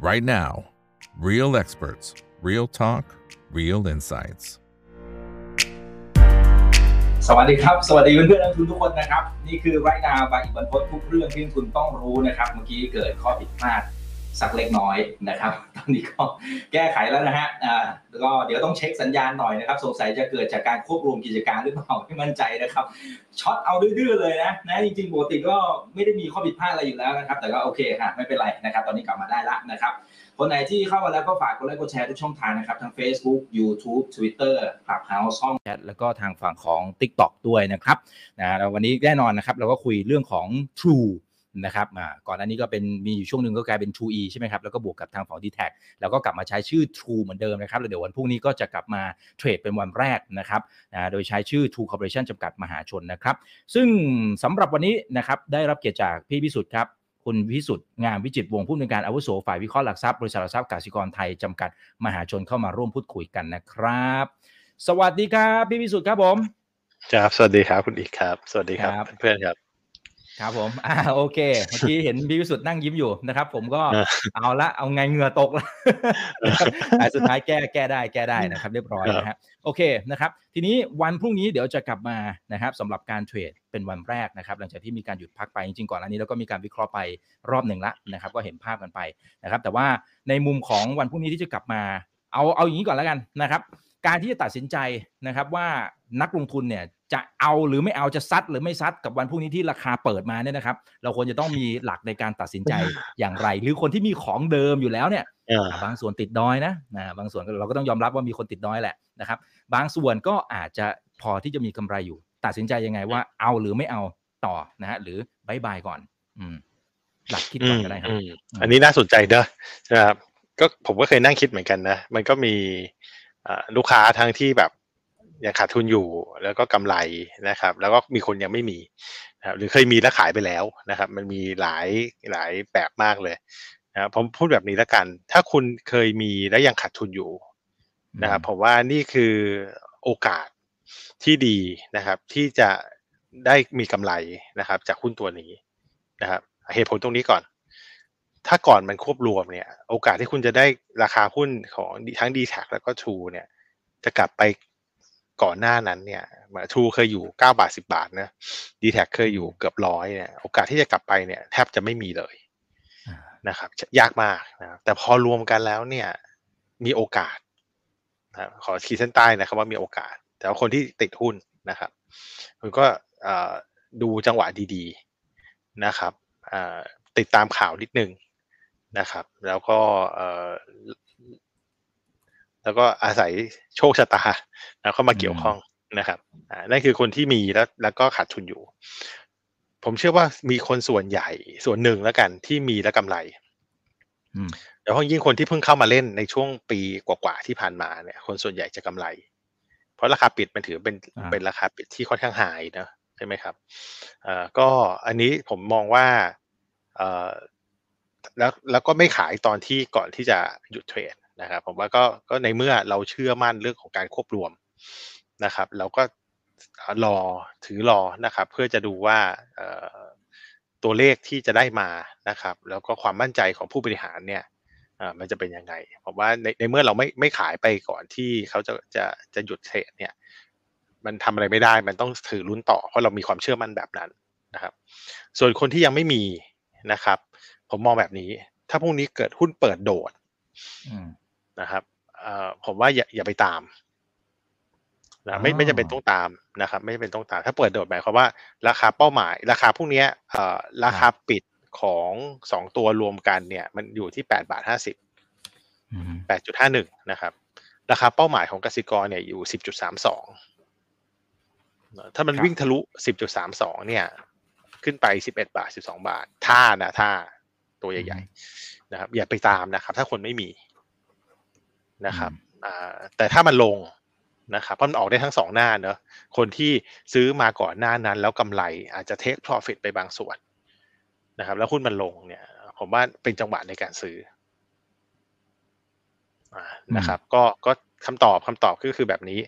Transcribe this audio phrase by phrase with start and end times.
[0.00, 0.64] right now.
[1.18, 3.04] Real experts, real talk,
[3.52, 4.46] real insights.
[7.28, 13.82] สวัสดีครับ สวัสดีเพื่อนๆนักทุนทุกคนนะครับ นี่คือไรนาบายอิบันพดทุกเรื่องที่คุณต้องรู้นะครับ เมื่อกี้เกิดข้อผิดพลาด
[14.40, 16.22] สักเล็กน้อยนะครับ ตอนนี้ก็
[16.72, 22.84] แก้ไขแล้วนะฮะอ่าแล้วก็เดี๋ยวต้องเช็คสัญญาณหน่อยนะครับ สงสัยจะเกิดจากการควบรวมกิจการหรือเปล่าไม่มั่นใจนะครับ
[23.40, 25.56] ช็อตเอาดื้อเลยนะนะจริงๆปกติก็
[25.94, 29.92] ไม่ได้มีข้อผิดพลาดอะไรอยู่แล้วนะครับ แต่ก็โอเคค่ะไม่เป็นไรนะครับ ตอนนี้กลับมาได้ละนะครับ
[30.38, 34.54] คนไหนที่เข้ามาแล้วก็ฝากกดไลค์กดแชร์ทุกช่องทางนะครับ ทั้ง Facebook YouTube Twitter
[34.86, 37.98] Clubhouse ช่องแชทแล้วก็ทางฝั่งของ TikTok ด้วยนะครับ
[38.40, 40.46] นะแล้ววันนี้แน่นอนนะครับเราก็คุยเรื่องของ
[40.80, 41.08] True
[41.64, 45.60] นะครับอ่าก่อนหน้านี้ก็เป็นมีอยู่ช่วงหนึ่งก็กลายเป็น True E ใช่ไหมครับแล้วก็บวกกับทางฝั่ง d t แท
[46.00, 49.02] แล้วก็กลับมาใช้ชื่อ True เหมือนเดิมนะครับแล้วเดี๋ยววันพรุ่งนี้ก็จะกลับมา
[49.38, 50.62] เทรดเป็นวันแรกนะครับ
[50.94, 53.36] นะโดยใช้ชื่อ True Corporation จำกัดมหาชนนะครับ
[53.74, 53.88] ซึ่ง
[54.42, 56.86] สำหรับวันนี้นะครับได้รับเกียรติจากพี่พิสุทธิ์ครับ
[57.24, 61.70] คุณพิสุทธิ์งามวิจิตรวงศ์ผู้อำนวยการอาวุโสฝ่ายวิเคราะห์หลักทรัพย์บริษัทหลักทรัพย์กสิกรไทยจำกัด
[62.04, 64.26] มหาชนเข้ามาร่วมพูดคุยกันนะครับ
[64.86, 66.36] สวัสดีครับพี่พิสุทธิ์ครับผม
[67.12, 69.69] ครับสวัสดีครับคุณอีกครับ สวัสดีครับครับเพื่อนๆครับ
[70.40, 71.38] ครับผมอ่าโอเค
[71.68, 75.66] เมื่อกี้เห็นพี่พิสุทธิ์นั่งยิ้มอยู่นะครับ ผมก็อ่าเอาละเอาไงเหงื่อตกละ
[76.44, 76.66] นะครับ
[76.98, 79.80] แต่สุดท้ายแก้แก้ได้แก้ได้นะครับ เรียบร้อยนะฮะโอเค
[80.10, 82.16] นะครับ ทีนี้วันพรุ่งนี้เดี๋ยวจะกลับมา
[82.52, 86.98] นะครับสำหรับการเทรดเป็นวันแรกนะครับ หลังจากที่มีการหยุดพักไปจริงๆก่อนอันนี้แล้วก็มีการวิเคราะห์ไป
[87.50, 89.00] รอบหนึ่งละนะครับ ก็เห็นภาพกันไป
[89.44, 89.86] นะครับ แต่ว่า
[90.28, 91.82] ในมุมของวันพรุ่งนี้ที่จะกลับมา
[92.32, 93.60] เอาเอาอย่างนี้ก่อนแล้วกันนะครับ
[94.06, 94.76] การที่จะตัดสินใจ
[95.26, 95.66] นะครับว่า
[96.20, 102.72] นักลงทุนเนี่ย จะเอาหรือไม่เอาจะซัดหรือไม่ซัดกับวันพรุ่งนี้ที่ราคาเปิดมาเนี่ยนะครับ เราควรจะต้องมีหลักในการตัดสินใจ
[103.18, 109.38] อย่างไร หรือคนที่มีของเดิมอยู่แล้วเนี่ยอ่าอ่าบางส่วนติดดอยนะนะบางส่วนก็เราก็ต้องยอมรับว่ามีคนติดดอยแหละนะครับ
[109.74, 110.86] บางส่วนก็อาจจะ
[111.22, 114.02] พอที่จะมีกำไรอยู่ ตัดสินใจยังไงว่าเอาหรือไม่เอา
[114.46, 116.00] ต่อนะฮะหรือบายบายก่อน
[116.38, 116.56] อืม
[117.30, 118.28] หลักคิดก่อนก็ได้ครับอืม
[118.60, 119.44] อันนี้น่าสนใจเนอะ
[119.92, 120.16] นะครับ
[120.60, 122.54] ก็ผมก็เคยนั่งคิดเหมือนกันนะ มันก็มี
[123.46, 124.70] อ่าลูกค้าทั้งที่แบบ
[125.44, 126.06] ยังขาดทุนอยู่
[126.42, 126.94] แล้วก็กำไร
[127.48, 128.78] นะครับ แล้วก็มีคนยังไม่มี
[129.40, 131.88] นะครับหรือเคยมีแล้วขายไปแล้วนะครับ มันมีหลาย
[132.30, 133.36] หลายแบบมากเลย
[133.94, 137.30] นะครับผมพูดแบบนี้แล้วกัน ถ้าคุณเคยมีแล้วยังขาดทุนอยู่
[138.22, 139.34] นะครับผมว่านี่คือ
[140.04, 140.46] โอกาส
[141.24, 141.58] ที่ดี
[141.96, 142.68] นะครับ ที่จะ
[143.46, 144.12] ได้มีกำไร
[144.60, 145.50] นะครับ จากหุ้นตัวนี้
[146.22, 146.40] นะครับ
[146.74, 147.42] เหตุผลตรงนี้ก่อน
[148.46, 150.66] ถ้าก่อนมันควบรวมเนี่ย โอกาสที่คุณจะได้
[151.02, 151.90] ราคาหุ้นของ
[152.20, 153.46] ทั้ง d t แทแล้วก็ True เนี่ย
[154.04, 154.42] จะกลับไป
[155.42, 156.24] ก่อนหน้านั้นเนี่ย
[156.72, 158.28] ทรูเคยอยู่เก้าบาทสิบาทนะ
[158.80, 162.34] d t แทเคยอยู่เกือบร้อยเนี่ยโอกาสที่จะกลับไปเนี่ยแทบจะไม่มีเลย
[163.08, 163.16] อ่า
[163.48, 166.08] นะครับ ยากมากนะครับแต่พอรวมกันแล้วเนี่ย
[166.84, 167.38] มีโอกาส
[168.32, 171.34] นะครับขอขีดเส้นใต้นะครับว่ามีโอกาส แต่ว่าคนที่ติดหุ้น
[171.70, 171.90] นะครับ
[172.60, 172.84] คุณก็
[173.22, 173.52] เอ่อ
[174.02, 176.12] ดูจังหวะดีๆนะครับ
[176.48, 176.78] เอ่อ
[177.18, 178.10] ติดตามข่าวนิดนึง
[178.98, 179.78] นะครับ แล้วก็
[180.14, 180.48] เอ่อ
[182.64, 183.32] แล้วก็อาศัย
[183.76, 184.22] โชคชะตา
[184.80, 185.56] แล้วเข้ามาเกี่ยวข้อง
[185.98, 186.18] นะครับ
[186.50, 188.62] อ่านั่นคือคนที่มีแล้วแล้วก็ขาดทุนอยู่
[189.84, 191.28] ผมเชื่อว่ามีคนส่วนใหญ่
[191.64, 193.16] ส่วนหนึ่งแล้วกันที่มีและกำไร
[194.36, 194.50] อืม
[194.82, 199.06] โดยเฉพาะยิ่งคนที่เพิ่งเข้ามาเล่นในช่วงปีกว่าๆที่ผ่านมาเนี่ย คนส่วนใหญ่จะกำไร
[199.96, 203.54] เพราะราคาปิดมันถือเป็นอ่าเป็นราคาปิดที่ค่อนข้างหายนะใช่ไหมครับ
[204.24, 204.68] เอ่อก็
[205.06, 206.06] อันนี้ผมมองว่า
[206.96, 207.30] เอ่อ
[208.38, 210.38] แล้วแล้วก็ไม่ขายตอนที่ก่อนที่จะ
[210.72, 214.50] หยุดเทรด นะครับผมว่าก็ก็ในเมื่อเราเชื่อมั่นเรื่องของการควบรวม
[215.44, 216.02] นะครับ เราก็
[217.04, 217.16] รอ
[217.64, 219.18] ถือรอนะครับ เพื่อจะดูว่า
[220.84, 221.88] ตัวเลขที่จะได้มา
[222.28, 224.44] นะครับ แล้วก็ความมั่นใจของผู้บริหารเนี่ย
[225.18, 225.74] มันจะเป็นยังไง
[226.04, 230.12] ผมว่าในในเมื่อเราไม่ไม่ขายไปก่อนที่เขาจะจะจะหยุดเทรดเนี่ย
[231.04, 234.10] มันทำอะไรไม่ได้มันต้องถือลุ้นต่อเพราะเรามีความเชื่อมั่นแบบนั้น
[234.54, 234.72] นะครับ
[235.38, 236.22] ส่วนคนที่ยังไม่มี
[236.92, 237.18] นะครับ
[237.70, 238.30] ผมมองแบบนี้
[238.70, 240.12] ถ้าพรุ่งนี้เกิดหุ้นเปิดโดด
[241.60, 241.82] นะครับ
[242.20, 243.60] เอ่อผมว่าอย่าอย่าไปตาม
[245.28, 246.28] อ๋นะอไม่ไม่จำเป็นต้องตาม
[246.62, 248.26] นะครับ ไม่จำเป็นต้องตาม ถ้าเปิดโดดหมายความว่า
[248.68, 251.42] ราคาเป้าหมาย ราคาพวกเนี้ยเอ่อราคาปิด
[251.80, 252.12] ของ
[252.52, 254.96] สองตัวรวมกันเนี่ย มันอยู่ที่แปดบาทห้าสิบ
[255.92, 257.32] อืมแปดจุดห้าหนึ่งนะครับ
[257.90, 260.24] ราคาเป้าหมายของกสิกรเนี่ยอยู่สิบจุดสามสอง
[262.14, 264.06] ถ้ามันครับวิ่งทะลุสิบจุดสามสองเนี่ย
[264.84, 267.10] ขึ้นไปสิบเอ็ดบาทสิบสองบาท ท่านะท่า
[267.82, 268.20] ตัวใหญ่
[268.56, 270.48] ๆ นะครับ อย่าไปตามนะครับ ถ้าคนไม่มี
[272.06, 272.32] นะครับ
[272.64, 273.78] อ่าแต่ถ้ามันลง
[274.56, 275.96] นะครับเพราะมันออกได้ทั้งสองหน้าเนอะ
[276.36, 276.72] คนที่
[277.12, 278.62] ซื้อมาก่อนหน้านั้น แล้วกำไร
[278.94, 280.36] อาจจะเทค profit ไปบางส่วน
[281.38, 282.42] นะครับ แล้วหุ้นมันลงเนี่ย
[282.78, 284.16] ผมว่าเป็นจังหวะในการซื้อ
[286.54, 286.64] อ่า
[286.96, 287.72] นะครับ ก็ก็
[288.06, 289.40] คำตอบคำตอบก็คือแบบนี้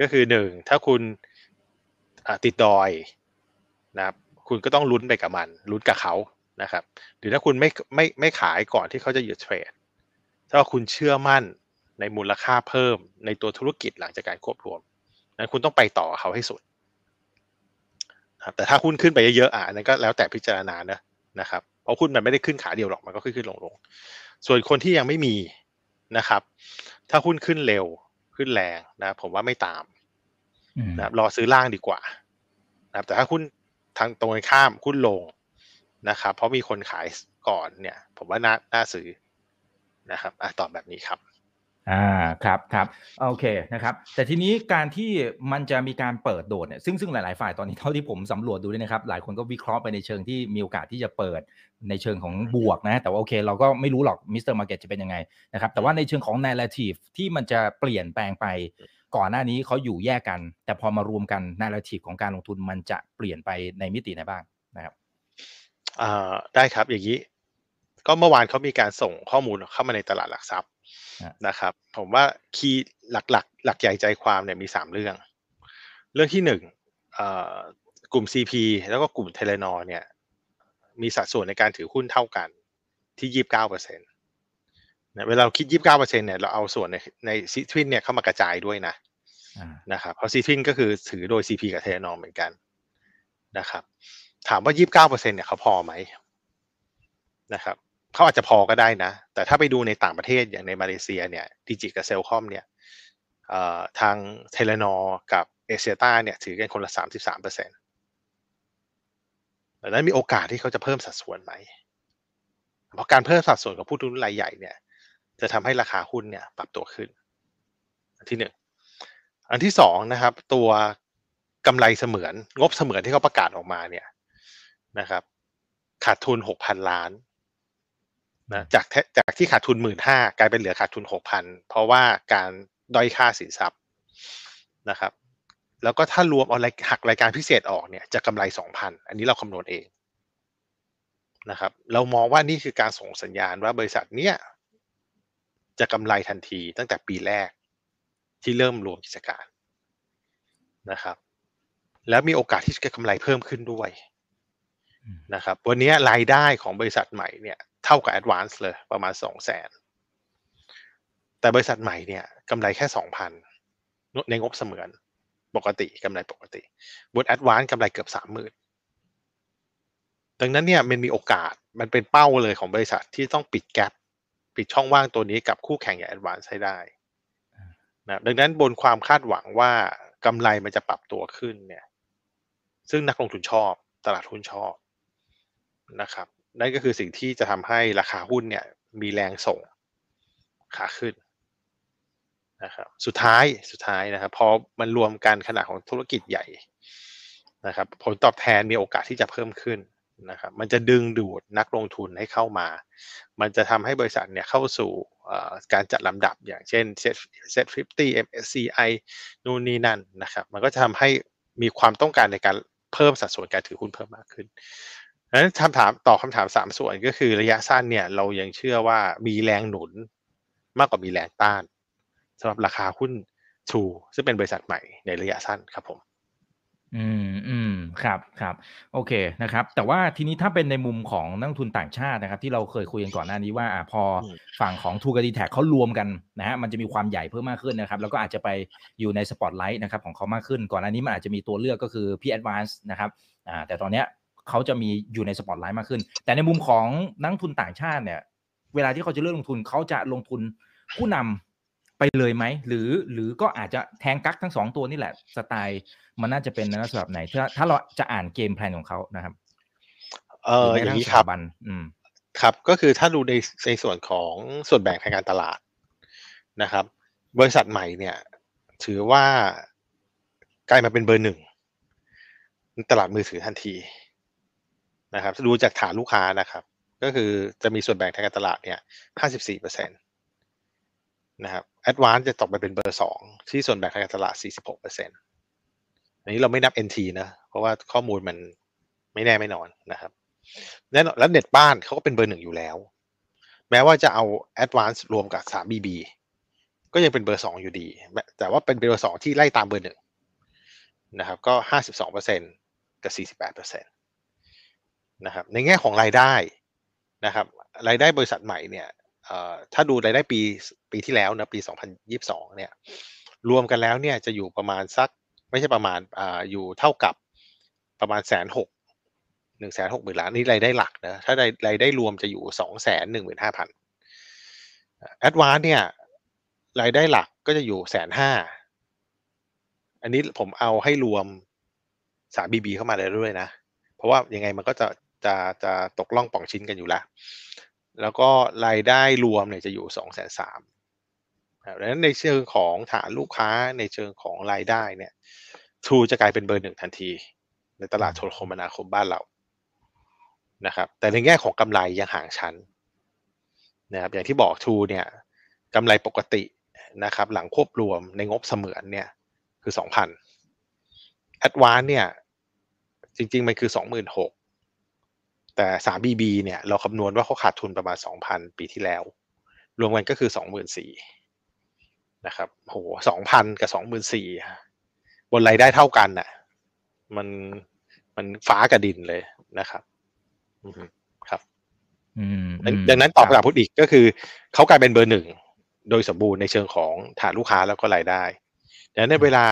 [0.00, 1.00] ก็คือหนึ่งถ้าคุณ
[2.26, 2.90] อ่าติดดอย
[3.96, 4.16] นะครับ
[4.48, 6.14] คุณก็ต้องลุ้นไปกับมันลุ้นกับเขา
[6.62, 6.82] นะครับ
[7.18, 9.72] หรือถ้าคุณไม่ไม่ไม่ขายก่อนที่เขาจะหยุดเทรด
[10.50, 11.42] ถ้าคุณเชื่อมั่น
[12.00, 12.96] ในมูลค่าเพิ่ม
[13.26, 14.80] ในตัวธุรกิจหลังจากการควบรวม
[15.38, 16.60] นั้นคุณต้องไปต่อเขาให้สุด
[18.44, 20.98] ครับแต่ถ้าหุ้นขึ้นไปเยอะๆอะนั้นก็แล้วแต่พิจารณานะ
[21.40, 23.74] นะครับเพราะหุ้นมันไม่ได้ขึ้นขาเดียวหรอกมันก็ขึ้นขึ้นลงลง
[24.46, 25.34] ส่วนคนที่ยังไม่มี
[26.16, 26.42] นะครับ
[27.10, 27.84] ถ้าหุ้นขึ้นเร็ว
[28.36, 29.84] ขึ้นแรงนะผมว่าไม่ตาม
[30.96, 32.00] นะครับรอซื้อล่างดีกว่า
[32.90, 33.42] นะครับแต่ถ้าหุ้น
[33.98, 35.22] ทางตรงข้ามหุ้นลง
[36.10, 37.06] นะครับ เพราะมีคนขาย
[37.48, 39.06] ก่อนเนี่ย ผมว่าน่าน่าซื้อ
[40.12, 41.18] นะครับอะตอบแบบนี้ครับ
[41.90, 42.04] อ่า
[42.44, 42.86] ครับครับ
[43.28, 43.44] โอเค
[43.74, 45.10] นะครับ แต่ทีนี้การที่
[45.52, 51.40] มันจะมีการเปิดโดดเนี่ยซึ่งซึ่งหลาย ๆ ฝ่ายตอนนี้เท่าที่ผมสำรวจดูด้วยนะครับ หลายคนก็วิเคราะห์ไปในเชิงที่มีโอกาสที่จะเปิด
[51.88, 54.54] ในเชิงของบวกนะ แต่ว่าโอเค เราก็ไม่รู้หรอก Mr.
[54.54, 55.16] Market จะเป็นยังไง
[55.54, 58.46] นะครับ แต่ว่าในเชิงของ narrative ที่มันจะเปลี่ยนแปลงไป
[59.16, 64.42] ก่อนหน้านี้เขาอยู่แยกกัน แต่พอมารวมกัน narrative ของการลงทุนมันจะเปลี่ยนไปในมิติไหนบ้าง
[64.76, 64.94] นะครับ
[66.00, 67.18] อ่าได้ครับอย่างนี้
[68.08, 70.70] ก็เมื่อวานเขามีการส่งข้อมูลเข้ามาในตลาดหลักทรัพย์
[71.46, 72.24] นะครับ ผมว่า
[72.56, 75.14] key หลักๆหลักใหญ่ใจความเนี่ยมีสามเรื่อง
[76.14, 76.60] เรื่องที่หนึ่ง
[78.12, 78.52] กลุ่ม CP
[78.90, 80.02] แล้วก็กลุ่ม Telenor เนี่ย
[81.02, 82.48] มีสัดส่วนในการถือหุ้นเท่ากัน
[83.18, 84.08] ที่ยี่บเก้าเปอร์เซ็นต์
[85.28, 86.96] เวลาเราคิดยี่บเก้าเปอร์เซ็นเนี่ยเราเอาส่วนใน
[87.26, 88.94] ใน Citrine เนี่ยเข้ามากระจายด้วยนะ
[89.92, 92.50] นะครับเพราะ Citrine ก็คือถือโดย CP กับ Telenor เหมือนกัน
[93.58, 93.82] นะครับ
[94.48, 95.92] ถามว่ายี่บเก้าเปอร์เซ็นเนี่ยเขาพอไหม
[97.54, 97.76] นะครับ
[98.14, 102.64] เขาอาจจะพอก็ได้นะ แต่ถ้าไปดูในต่างประเทศอย่างในมาเลเซียเนี่ย Digi กับ Celcom เนี่ย
[104.00, 104.16] ทาง
[104.52, 104.94] เทเลนอ
[105.32, 107.76] กับเอเชียต้าเนี่ยถือกันคนละสามสิบสามเปอร์เซ็นต์
[109.82, 111.52] ดังนั้นมีโอกาสที่เขาจะเพิ่มสัดส่วนไหม
[112.94, 114.76] เพราะการเพิ่มสัดส่วนของผู้ถือหุ้นรายใหญ่เนี่ย
[115.40, 117.08] จะทำให้ราคาหุ้นเนี่ยปรับตัวขึ้น
[118.18, 118.52] อันที่หนึ่ง
[119.50, 120.68] อันที่สองนะครับ ตัว
[121.66, 124.06] กำไรเสมือน งบเสมือนที่เขาประกาศออกมาเนี่ย
[124.98, 125.22] นะครับ
[126.04, 127.10] ขาดทุนหกพันล้าน
[128.54, 128.84] นะจาก
[129.16, 132.02] จากที่ขาดทุนหมื่นห้ากลายเป็นเหลือขาดทุนหกพันเพราะว่า
[132.32, 132.50] การ
[132.94, 133.80] ด้อยค่าสินทรัพย์
[134.90, 135.12] นะครับ
[135.84, 136.58] แล้วก็ถ้ารวมเอา
[136.90, 139.86] หักรายการพิเศษออกเนี่ยจะกำไรสองพันอันนี้เราคำนวณเอง
[141.50, 144.34] นะครับ เรามองว่านี่คือการส่งสัญญาณว่าบริษัทเนี้ย
[145.80, 147.50] จะกำไรทันทีตั้งแต่ปีแรก
[148.42, 149.44] ที่เริ่มรวมกิจการ
[150.90, 151.16] นะครับ
[152.10, 153.90] แล้วมีโอกาสที่จะกำไรเพิ่มขึ้นด้วย
[155.34, 159.68] นะครับ วันนี้รายได้ของบริษัทใหม่เนี่ย เท่ากับ Advance เลยประมาณสองแสน
[161.40, 163.32] แต่บริษัทใหม่เนี่ยกำไรแค่สองพัน
[164.30, 164.88] ในงบเสมือน
[165.56, 166.62] ปกติกำไรปกติ
[167.14, 168.52] บน Advance กำไรเกือบสามหมื่น
[170.40, 173.92] ดังนั้นเนี่ยมันมีโอกาสมันเป็นเป้าเลยของบริษัทที่ต้องปิดแกลบ
[174.56, 176.78] ปิดช่องว่างตัวนี้กับคู่แข่งอย่าง Advance ให้ได้
[178.08, 179.72] นะดังนั้นบนความคาดหวังว่า
[180.26, 181.84] กำไรมันจะปรับตัวขึ้นเนี่ย
[182.90, 183.72] ซึ่งนักลงทุนชอบ
[184.06, 184.74] ตลาดหุ้นชอบ
[186.02, 186.28] นะครับ
[186.60, 188.64] นั่นก็คือสิ่งที่จะทำให้ราคาหุ้นเนี่ย
[189.00, 189.58] มีแรงส่ง
[190.76, 191.14] ขาขึ้น
[192.64, 194.48] นะครับสุดท้ายสุดท้ายนะครับพอ
[194.80, 196.44] มันรวมกันขนาดของธุรกิจใหญ่
[197.66, 199.78] นะครับ ผลตอบแทนมีโอกาสที่จะเพิ่มขึ้น
[200.30, 202.68] นะครับ มันจะดึงดูดนักลงทุนให้เข้ามา
[203.40, 204.90] มันจะทำให้บริษัทเนี่ยเข้าสู่
[205.72, 206.84] การจัดลำดับอย่างเช่น
[207.54, 208.90] Set 50 MSCI
[209.44, 211.08] นู่นนี่นั่นนะครับ มันก็จะทำให้
[211.62, 212.56] มีความต้องการในการ
[212.94, 214.46] เพิ่มสัดส่วนการถือหุ้นเพิ่มมากขึ้น
[215.32, 219.90] นั้นคำถามตอบคาถามสามส่วนก็คือระยะสั้นเนี่ย เรายังเชื่อว่ามีแรงหนุน
[220.78, 221.62] มากกว่ามีแรงต้าน
[222.40, 223.12] สำหรับราคาหุ้น
[223.70, 223.82] ทู
[224.14, 225.98] ซึ่งเป็นบริษัทใหม่ในระยะสั้นครับผม
[226.96, 228.54] อืมอืมครับครับ
[228.94, 234.02] โอเคนะครับ แต่ว่าทีนี้ถ้าเป็นในมุมของนักทุนต่างชาตินะครับ ที่เราเคยคุยกันก่อนหน้านี้ว่าอ่าพอ
[234.60, 236.08] ฝั่งของทรูดีแทคเขารวมกัน
[236.38, 238.48] นะฮะมันจะมีความใหญ่เพิ่มมากขึ้นนะครับ แล้วก็อาจจะไป
[239.00, 243.10] อยู่ในสปอตไลท์นะครับของเขามากขึ้น ก่อนหน้านี้มันอาจจะมีตัวเลือกก็คือพี่แอดวานซ์นะครับ
[243.48, 244.06] อ่าแต่ตอนเนี้ย
[244.48, 246.86] เขาจะมีอยู่ในสปอตไลท์มากขึ้น แต่ในมุมของ
[247.22, 248.20] นักลงทุนต่างชาติเนี่ย
[248.74, 250.40] เวลาที่เขาจะเลือกลงทุนเขาจะลงทุน
[250.96, 255.80] ผู้นำไปเลยไหม หรือหรือก็อาจจะแทงกั๊กทั้งสองตัวนี่แหละสไตล์
[256.20, 259.34] มันน่าจะเป็นในลักษณะไหนถ้าถ้าเราจะอ่าน game plan ของเขานะครับ
[260.46, 261.24] เอออย่างนี้ครับ
[261.66, 261.84] อืม
[262.40, 263.32] ครับ ก็คือถ้าดูใน
[263.66, 264.32] ในส่วนของ
[264.68, 265.58] ส่วนแบ่งทางการตลาด
[266.62, 266.84] นะครับ
[267.38, 268.16] บริษัทใหม่เนี่ย
[268.84, 269.24] ถือว่า
[270.70, 271.38] กลายมาเป็นเบอร์หนึ่ง
[272.90, 273.74] ตลาดมือถือทันที
[275.14, 276.62] นะครับดูจากฐานลูกค้านะครับ
[277.02, 277.30] ก็คือ
[277.62, 278.78] จะมีส่วนแบ่งทางการตลาดเนี่ย
[279.20, 279.94] 54%เปอร์เซ็นต
[281.44, 284.34] นะครับแอดวานจะตกไปเป็นเบอร์สองที่ส่วนแบ่งทางการตลาด
[284.68, 288.36] 46%อันนี้เราไม่นับ NT นะเพราะว่าข้อมูลมัน
[289.14, 290.10] ไม่แน่ไม่นอนนะครับ
[290.92, 292.76] แน่นอนแล้วเน็ตบ้านเขาก็เป็นเบอร์หนึ่งอยู่แล้ว
[293.70, 294.24] แม้ว่าจะเอา
[294.64, 295.88] Advance รวมกับ 3BB
[296.92, 297.86] ก็ยังเป็นเบอร์สองอยู่ดี
[298.38, 299.98] แต่ว่าเป็นเบอร์สองที่ไล่ตามเบอร์หนึ่ง
[301.18, 301.54] นะครับ ก็
[302.28, 306.32] 52%กับ48%นะครับในแง่ของรายได้
[307.26, 307.46] นะครับ
[307.88, 308.88] รายได้บริษัทใหม่เนี่ย
[309.74, 310.40] ถ้าดูรายได้ปี
[310.92, 311.58] ปีที่แล้วนะปี
[312.08, 312.70] 2022 เนี่ย
[313.50, 315.08] รวมกันแล้วเนี่ยจะอยู่ประมาณสัก
[315.50, 316.20] ไม่ใช่ประมาณอ
[316.50, 317.14] อยู่เท่ากับ
[318.00, 318.68] ประมาณแสนหก
[319.58, 323.68] หนึ่งแสนหกหมื่นล้านนี่รายได้หลักนะถ้ารายรายได้รวมจะอยู่สองแสนหนึ่งหมื่นห้าพัน
[325.20, 325.82] แอดวานเนี่ย
[326.80, 328.30] รายได้หลักก็จะอยู่แสนห้า
[330.02, 331.26] อันนี้ผมเอาให้รวม
[332.36, 333.48] สามบีบีเข้ามาเลยด้วยนะ
[333.96, 334.86] เพราะว่ายังไงมันก็จะ
[335.24, 337.04] จะจะตกล่องป่องชิ้นกันอยู่แล้ว
[338.00, 338.30] แล้วก็
[338.66, 340.60] รายได้รวมเนี่ยจะอยู่สองแสนสาม
[341.80, 345.12] ดังนั้นในเชิงของฐานลูกค้าในเชิงของรายได้เนี่ย
[345.86, 347.10] ทรูจะกลายเป็นเบอร์หนึ่งทันที
[347.78, 349.20] ในตลาดโทรคมนาคมบ้านเรา
[350.66, 352.54] นะครับแต่ในแง่ของกำไรยังห่างชั้น
[353.92, 355.04] นะครับอย่างที่บอกทรูเนี่ย
[355.74, 356.42] กำไรปกติ
[357.04, 359.08] นะครับหลังควบรวมในงบเสมือนเนี่ย
[359.62, 360.08] คือสองพัน
[361.38, 362.06] แอดวานเนี่ย
[363.16, 364.30] จริงๆ มันคือสองหมื่นหก
[365.58, 369.02] แต่สามบีบีเนี่ยเราคำนวณว่าเขาขาดทุนประมาณสองพันปีที่แล้ว
[369.80, 370.90] รวมกันก็คือสองหมื่นสี่
[372.26, 372.76] นะครับโห
[373.08, 374.26] สองพันกับสองหมื่นสี่
[375.32, 376.28] บนรายได้เท่ากันน่ะ
[377.16, 377.28] มัน
[378.16, 379.22] มันฟ้ากับดินเลย
[379.58, 379.82] นะครับ
[380.64, 380.84] อือฮึ
[381.28, 381.40] ครับ
[382.18, 384.04] อืมดังอืมดังนั้นตอบครัคำถามพูดอีกก็คือ
[384.54, 385.26] เขากลายเป็นเบอร์หนึ่ง
[385.90, 388.22] โดยสมบูรณ์ในเชิงของฐานลูกค้าแล้วก็รายได้
[388.92, 389.46] ดังนั้นในเวลา